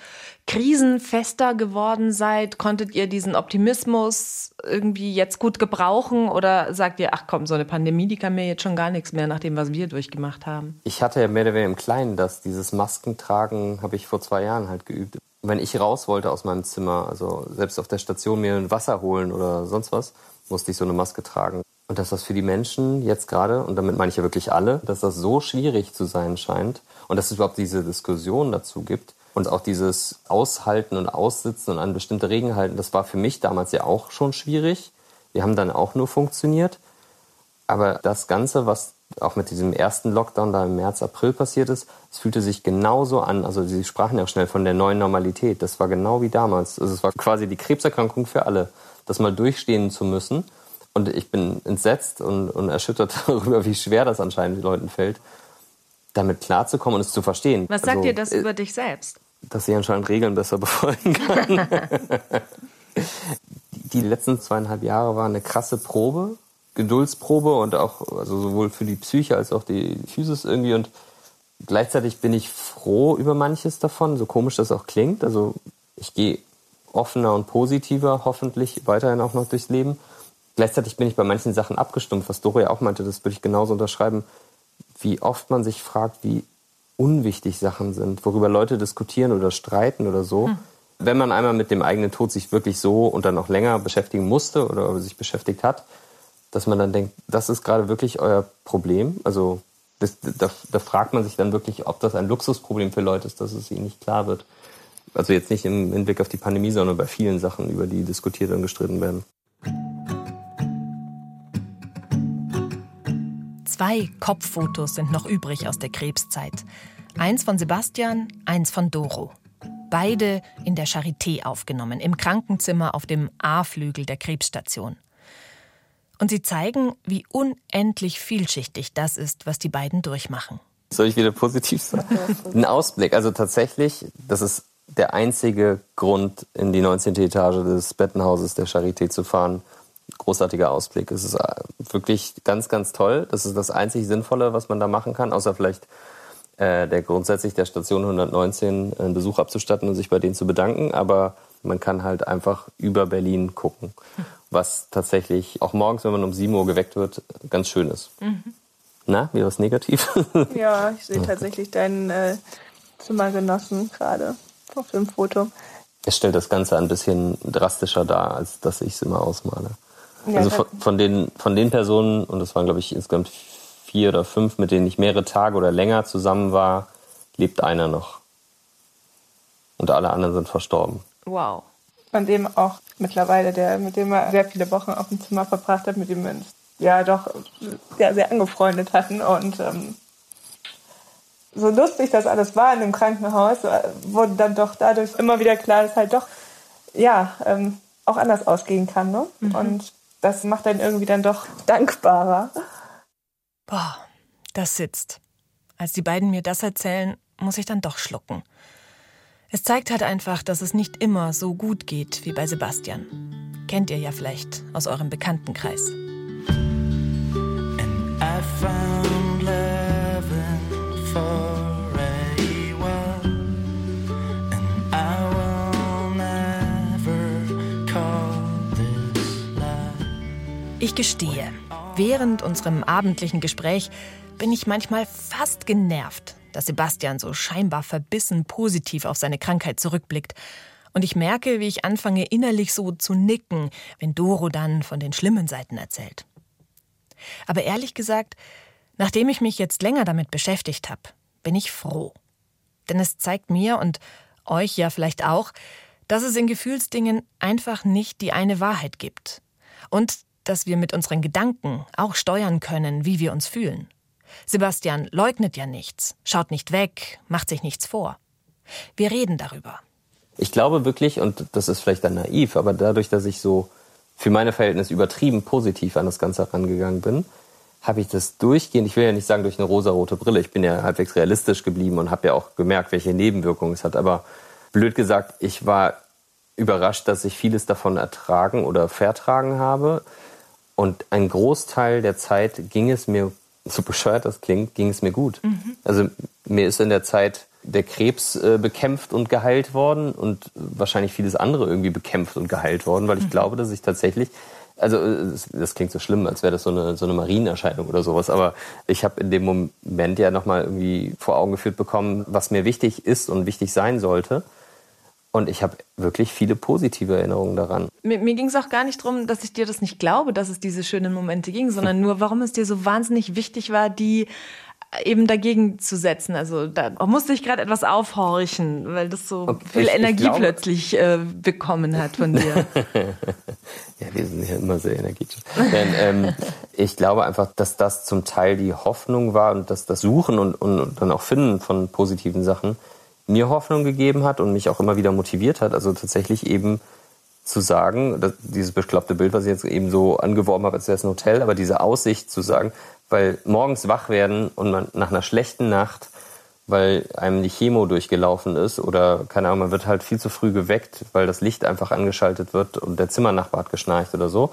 [0.46, 2.58] krisenfester geworden seid?
[2.58, 7.64] Konntet ihr diesen Optimismus irgendwie jetzt gut gebrauchen oder sagt ihr, ach komm, so eine
[7.64, 10.80] Pandemie, die kann mir jetzt schon gar nichts mehr nach dem, was wir durchgemacht haben?
[10.84, 14.42] Ich hatte ja mehr oder weniger im Kleinen das, dieses Maskentragen habe ich vor zwei
[14.42, 15.18] Jahren halt geübt.
[15.42, 19.00] Wenn ich raus wollte aus meinem Zimmer, also selbst auf der Station mir ein Wasser
[19.00, 20.12] holen oder sonst was,
[20.48, 21.62] musste ich so eine Maske tragen.
[21.88, 24.80] Und dass das für die Menschen jetzt gerade, und damit meine ich ja wirklich alle,
[24.84, 29.14] dass das so schwierig zu sein scheint und dass es überhaupt diese Diskussion dazu gibt
[29.34, 33.40] und auch dieses Aushalten und Aussitzen und an bestimmte Regeln halten, das war für mich
[33.40, 34.92] damals ja auch schon schwierig.
[35.32, 36.78] Wir haben dann auch nur funktioniert.
[37.66, 41.88] Aber das Ganze, was auch mit diesem ersten Lockdown da im März, April passiert ist,
[42.12, 43.44] es fühlte sich genauso an.
[43.44, 45.62] Also Sie sprachen ja auch schnell von der neuen Normalität.
[45.62, 46.78] Das war genau wie damals.
[46.78, 48.70] Also es war quasi die Krebserkrankung für alle,
[49.06, 50.44] das mal durchstehen zu müssen
[50.92, 55.20] und ich bin entsetzt und, und erschüttert darüber, wie schwer das anscheinend den Leuten fällt,
[56.12, 57.66] damit klarzukommen und es zu verstehen.
[57.68, 59.20] Was sagt also, dir das äh, über dich selbst?
[59.42, 61.68] Dass ich anscheinend Regeln besser befolgen kann.
[63.72, 66.36] die letzten zweieinhalb Jahre waren eine krasse Probe,
[66.82, 70.90] Geduldsprobe und auch also sowohl für die Psyche als auch die Physis irgendwie und
[71.66, 75.24] gleichzeitig bin ich froh über manches davon, so komisch das auch klingt.
[75.24, 75.54] Also
[75.96, 76.38] ich gehe
[76.92, 79.98] offener und positiver hoffentlich weiterhin auch noch durchs Leben
[80.60, 83.40] Gleichzeitig bin ich bei manchen Sachen abgestumpft, was Doro ja auch meinte, das würde ich
[83.40, 84.24] genauso unterschreiben,
[85.00, 86.44] wie oft man sich fragt, wie
[86.98, 90.48] unwichtig Sachen sind, worüber Leute diskutieren oder streiten oder so.
[90.48, 90.58] Hm.
[90.98, 94.28] Wenn man einmal mit dem eigenen Tod sich wirklich so und dann auch länger beschäftigen
[94.28, 95.84] musste oder sich beschäftigt hat,
[96.50, 99.20] dass man dann denkt, das ist gerade wirklich euer Problem.
[99.24, 99.62] Also
[99.98, 103.40] das, da, da, fragt man sich dann wirklich, ob das ein Luxusproblem für Leute ist,
[103.40, 104.44] dass es ihnen nicht klar wird.
[105.14, 108.50] Also jetzt nicht im Hinblick auf die Pandemie, sondern bei vielen Sachen, über die diskutiert
[108.50, 109.24] und gestritten werden.
[113.64, 116.64] Zwei Kopffotos sind noch übrig aus der Krebszeit.
[117.18, 119.32] Eins von Sebastian, eins von Doro.
[119.90, 124.96] Beide in der Charité aufgenommen, im Krankenzimmer auf dem A-Flügel der Krebsstation.
[126.20, 130.60] Und sie zeigen, wie unendlich vielschichtig das ist, was die beiden durchmachen.
[130.92, 132.06] Soll ich wieder positiv sagen?
[132.54, 133.14] Ein Ausblick.
[133.14, 137.16] Also tatsächlich, das ist der einzige Grund, in die 19.
[137.16, 139.62] Etage des Bettenhauses der Charité zu fahren,
[140.18, 141.10] großartiger Ausblick.
[141.10, 141.54] Es ist äh,
[141.90, 143.26] wirklich ganz, ganz toll.
[143.30, 145.86] Das ist das einzig Sinnvolle, was man da machen kann, außer vielleicht
[146.56, 150.92] äh, der grundsätzlich der Station 119 einen Besuch abzustatten und sich bei denen zu bedanken.
[150.92, 153.94] Aber man kann halt einfach über Berlin gucken,
[154.50, 158.10] was tatsächlich auch morgens, wenn man um 7 Uhr geweckt wird, ganz schön ist.
[158.20, 158.42] Mhm.
[159.06, 160.08] Na, wie was negativ?
[160.54, 162.36] ja, ich sehe tatsächlich deinen äh,
[162.98, 164.36] Zimmergenossen gerade
[164.74, 165.48] auf dem Foto.
[166.04, 169.70] Es stellt das Ganze ein bisschen drastischer dar, als dass ich es immer ausmale.
[170.26, 173.30] Ja, also von, von, den, von den Personen, und das waren glaube ich insgesamt
[173.84, 176.88] vier oder fünf, mit denen ich mehrere Tage oder länger zusammen war,
[177.36, 178.20] lebt einer noch.
[179.78, 181.00] Und alle anderen sind verstorben.
[181.24, 181.62] Wow.
[182.10, 185.86] Von dem auch mittlerweile, der, mit dem wir sehr viele Wochen auf dem Zimmer verbracht
[185.86, 186.46] hat, mit dem wir uns
[186.78, 187.30] ja doch
[187.96, 189.20] sehr, sehr angefreundet hatten.
[189.20, 189.94] Und ähm,
[191.54, 195.56] so lustig das alles war in dem Krankenhaus, äh, wurde dann doch dadurch immer wieder
[195.56, 196.26] klar, dass halt doch,
[196.94, 199.10] ja, ähm, auch anders ausgehen kann.
[199.10, 199.26] Ne?
[199.40, 199.54] Mhm.
[199.54, 202.50] Und das macht dann irgendwie dann doch dankbarer.
[203.66, 203.96] Boah,
[204.52, 205.20] das sitzt.
[205.78, 208.42] Als die beiden mir das erzählen, muss ich dann doch schlucken.
[209.52, 213.06] Es zeigt halt einfach, dass es nicht immer so gut geht wie bei Sebastian.
[213.66, 215.90] Kennt ihr ja vielleicht aus eurem Bekanntenkreis.
[216.48, 219.20] And I found
[230.82, 231.52] Ich gestehe,
[231.96, 233.90] während unserem abendlichen Gespräch
[234.38, 240.34] bin ich manchmal fast genervt, dass Sebastian so scheinbar verbissen positiv auf seine Krankheit zurückblickt.
[240.92, 245.12] Und ich merke, wie ich anfange innerlich so zu nicken, wenn Doro dann von den
[245.12, 246.26] schlimmen Seiten erzählt.
[247.46, 248.34] Aber ehrlich gesagt,
[248.96, 251.02] nachdem ich mich jetzt länger damit beschäftigt habe,
[251.42, 252.12] bin ich froh.
[252.88, 253.98] Denn es zeigt mir und
[254.44, 255.52] euch ja vielleicht auch,
[256.08, 259.42] dass es in Gefühlsdingen einfach nicht die eine Wahrheit gibt.
[259.90, 263.88] Und dass wir mit unseren Gedanken auch steuern können, wie wir uns fühlen.
[264.46, 268.18] Sebastian leugnet ja nichts, schaut nicht weg, macht sich nichts vor.
[268.96, 269.80] Wir reden darüber.
[270.36, 273.68] Ich glaube wirklich, und das ist vielleicht dann naiv, aber dadurch, dass ich so
[274.16, 277.24] für meine Verhältnisse übertrieben positiv an das Ganze herangegangen bin,
[277.82, 280.62] habe ich das durchgehend, ich will ja nicht sagen durch eine rosarote Brille, ich bin
[280.62, 284.24] ja halbwegs realistisch geblieben und habe ja auch gemerkt, welche Nebenwirkungen es hat, aber
[284.72, 285.94] blöd gesagt, ich war
[286.56, 290.02] überrascht, dass ich vieles davon ertragen oder vertragen habe.
[290.74, 293.32] Und ein Großteil der Zeit ging es mir,
[293.64, 295.40] so bescheuert das klingt, ging es mir gut.
[295.42, 295.76] Mhm.
[295.84, 296.08] Also
[296.46, 301.36] mir ist in der Zeit der Krebs äh, bekämpft und geheilt worden und wahrscheinlich vieles
[301.36, 303.30] andere irgendwie bekämpft und geheilt worden, weil ich mhm.
[303.30, 304.30] glaube, dass ich tatsächlich,
[304.76, 308.02] also das, das klingt so schlimm, als wäre das so eine, so eine Marienerscheinung oder
[308.02, 308.54] sowas, aber
[308.86, 313.04] ich habe in dem Moment ja nochmal irgendwie vor Augen geführt bekommen, was mir wichtig
[313.04, 314.42] ist und wichtig sein sollte.
[315.32, 317.88] Und ich habe wirklich viele positive Erinnerungen daran.
[318.02, 320.48] Mir, mir ging es auch gar nicht darum, dass ich dir das nicht glaube, dass
[320.48, 324.26] es diese schönen Momente ging, sondern nur, warum es dir so wahnsinnig wichtig war, die
[325.04, 326.34] eben dagegen zu setzen.
[326.34, 330.30] Also da musste ich gerade etwas aufhorchen, weil das so okay, viel ich, Energie ich
[330.30, 332.66] glaube, plötzlich äh, bekommen hat von dir.
[332.94, 335.42] ja, wir sind ja immer sehr energetisch.
[335.56, 336.34] Denn, ähm,
[336.72, 340.54] ich glaube einfach, dass das zum Teil die Hoffnung war und dass das Suchen und,
[340.56, 342.76] und, und dann auch Finden von positiven Sachen
[343.30, 345.74] mir Hoffnung gegeben hat und mich auch immer wieder motiviert hat.
[345.74, 346.80] Also tatsächlich eben
[347.44, 351.04] zu sagen, dieses bekloppte Bild, was ich jetzt eben so angeworben habe, als wäre es
[351.04, 352.72] ein Hotel, aber diese Aussicht zu sagen,
[353.08, 356.10] weil morgens wach werden und man nach einer schlechten Nacht,
[356.66, 360.52] weil einem die Chemo durchgelaufen ist oder keine Ahnung, man wird halt viel zu früh
[360.52, 364.52] geweckt, weil das Licht einfach angeschaltet wird und der Zimmernachbar hat geschnarcht oder so,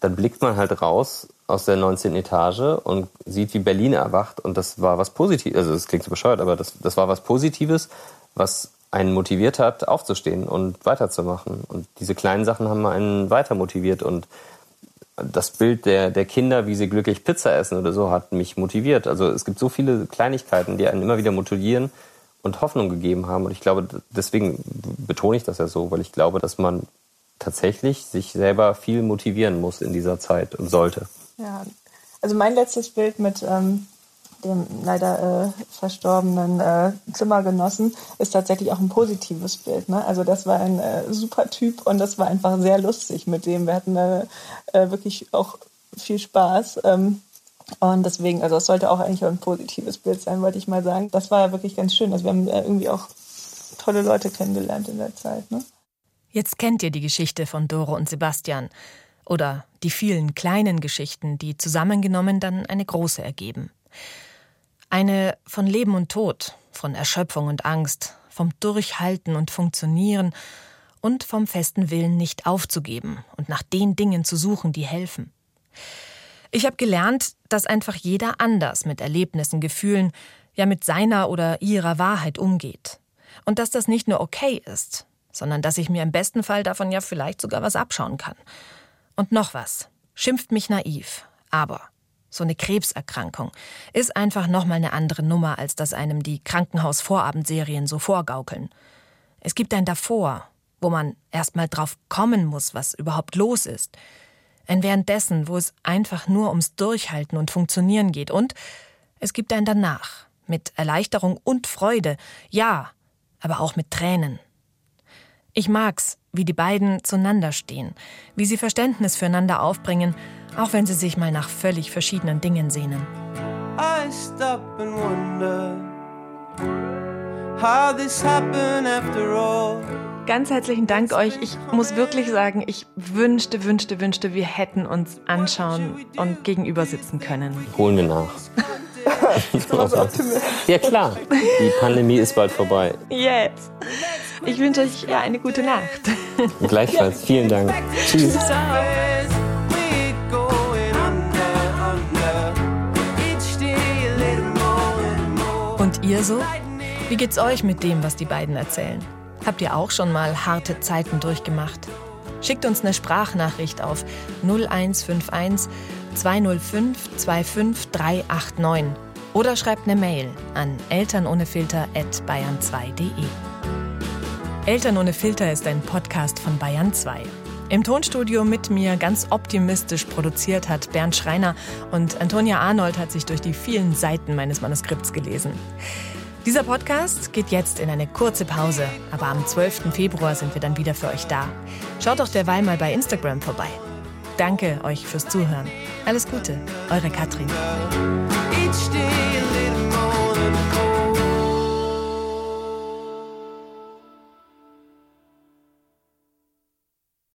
[0.00, 2.14] dann blickt man halt raus aus der 19.
[2.16, 4.40] Etage und sieht, wie Berlin erwacht.
[4.40, 5.56] Und das war was Positives.
[5.56, 7.88] Also, das klingt so bescheuert, aber das, das war was Positives,
[8.34, 11.64] was einen motiviert hat, aufzustehen und weiterzumachen.
[11.68, 14.02] Und diese kleinen Sachen haben einen weiter motiviert.
[14.02, 14.26] Und
[15.16, 19.06] das Bild der, der Kinder, wie sie glücklich Pizza essen oder so, hat mich motiviert.
[19.06, 21.90] Also, es gibt so viele Kleinigkeiten, die einen immer wieder motivieren
[22.42, 23.44] und Hoffnung gegeben haben.
[23.44, 24.62] Und ich glaube, deswegen
[25.06, 26.82] betone ich das ja so, weil ich glaube, dass man
[27.38, 31.08] tatsächlich sich selber viel motivieren muss in dieser Zeit und sollte.
[31.38, 31.64] Ja,
[32.22, 33.86] also mein letztes Bild mit ähm,
[34.44, 39.88] dem leider äh, verstorbenen äh, Zimmergenossen ist tatsächlich auch ein positives Bild.
[39.88, 40.04] Ne?
[40.04, 43.66] Also das war ein äh, super Typ und das war einfach sehr lustig mit dem.
[43.66, 44.26] Wir hatten äh,
[44.72, 45.58] äh, wirklich auch
[45.96, 46.80] viel Spaß.
[46.84, 47.22] Ähm,
[47.80, 51.10] und deswegen, also es sollte auch eigentlich ein positives Bild sein, wollte ich mal sagen.
[51.10, 52.12] Das war wirklich ganz schön.
[52.12, 53.08] Also wir haben äh, irgendwie auch
[53.78, 55.50] tolle Leute kennengelernt in der Zeit.
[55.50, 55.64] Ne?
[56.36, 58.68] Jetzt kennt ihr die Geschichte von Doro und Sebastian
[59.24, 63.70] oder die vielen kleinen Geschichten, die zusammengenommen dann eine große ergeben.
[64.90, 70.34] Eine von Leben und Tod, von Erschöpfung und Angst, vom Durchhalten und Funktionieren
[71.00, 75.32] und vom festen Willen nicht aufzugeben und nach den Dingen zu suchen, die helfen.
[76.50, 80.12] Ich habe gelernt, dass einfach jeder anders mit Erlebnissen, Gefühlen,
[80.52, 83.00] ja mit seiner oder ihrer Wahrheit umgeht.
[83.46, 85.05] Und dass das nicht nur okay ist,
[85.36, 88.36] sondern dass ich mir im besten Fall davon ja vielleicht sogar was abschauen kann.
[89.16, 89.88] Und noch was.
[90.14, 91.26] Schimpft mich naiv.
[91.50, 91.80] Aber
[92.30, 93.52] so eine Krebserkrankung
[93.92, 98.70] ist einfach nochmal eine andere Nummer, als dass einem die Krankenhausvorabendserien so vorgaukeln.
[99.40, 100.48] Es gibt ein davor,
[100.80, 103.96] wo man erstmal drauf kommen muss, was überhaupt los ist.
[104.66, 108.30] Ein währenddessen, wo es einfach nur ums Durchhalten und Funktionieren geht.
[108.30, 108.54] Und
[109.20, 112.16] es gibt ein danach, mit Erleichterung und Freude,
[112.50, 112.90] ja,
[113.40, 114.38] aber auch mit Tränen.
[115.58, 117.94] Ich mag's, wie die beiden zueinander stehen,
[118.34, 120.14] wie sie Verständnis füreinander aufbringen,
[120.58, 123.00] auch wenn sie sich mal nach völlig verschiedenen Dingen sehnen.
[123.78, 125.74] I stop and wonder
[127.58, 129.82] how this happened after all.
[130.26, 131.38] Ganz herzlichen Dank euch.
[131.40, 137.18] Ich muss wirklich sagen, ich wünschte, wünschte, wünschte, wir hätten uns anschauen und gegenüber sitzen
[137.18, 137.56] können.
[137.78, 138.28] Holen wir nach.
[140.66, 142.94] ja klar, die Pandemie ist bald vorbei.
[143.08, 143.50] Yes.
[144.44, 146.02] Ich wünsche euch ja eine gute Nacht.
[146.66, 147.24] Gleichfalls.
[147.24, 147.72] Vielen Dank.
[148.06, 148.32] Tschüss.
[148.34, 148.84] Ciao.
[155.78, 156.42] Und ihr so?
[157.08, 158.98] Wie geht's euch mit dem, was die beiden erzählen?
[159.44, 161.86] Habt ihr auch schon mal harte Zeiten durchgemacht?
[162.42, 164.04] Schickt uns eine Sprachnachricht auf
[164.42, 165.70] 0151
[166.16, 168.84] 205 25389
[169.34, 173.10] oder schreibt eine Mail an elternohnefilter@bayern2.de.
[174.66, 177.22] Eltern ohne Filter ist ein Podcast von Bayern 2.
[177.68, 181.54] Im Tonstudio mit mir ganz optimistisch produziert hat Bernd Schreiner
[181.90, 185.52] und Antonia Arnold hat sich durch die vielen Seiten meines Manuskripts gelesen.
[186.46, 189.92] Dieser Podcast geht jetzt in eine kurze Pause, aber am 12.
[189.92, 191.48] Februar sind wir dann wieder für euch da.
[192.02, 193.68] Schaut doch derweil mal bei Instagram vorbei.
[194.36, 195.70] Danke euch fürs Zuhören.
[196.04, 196.60] Alles Gute,
[196.90, 197.46] eure Katrin.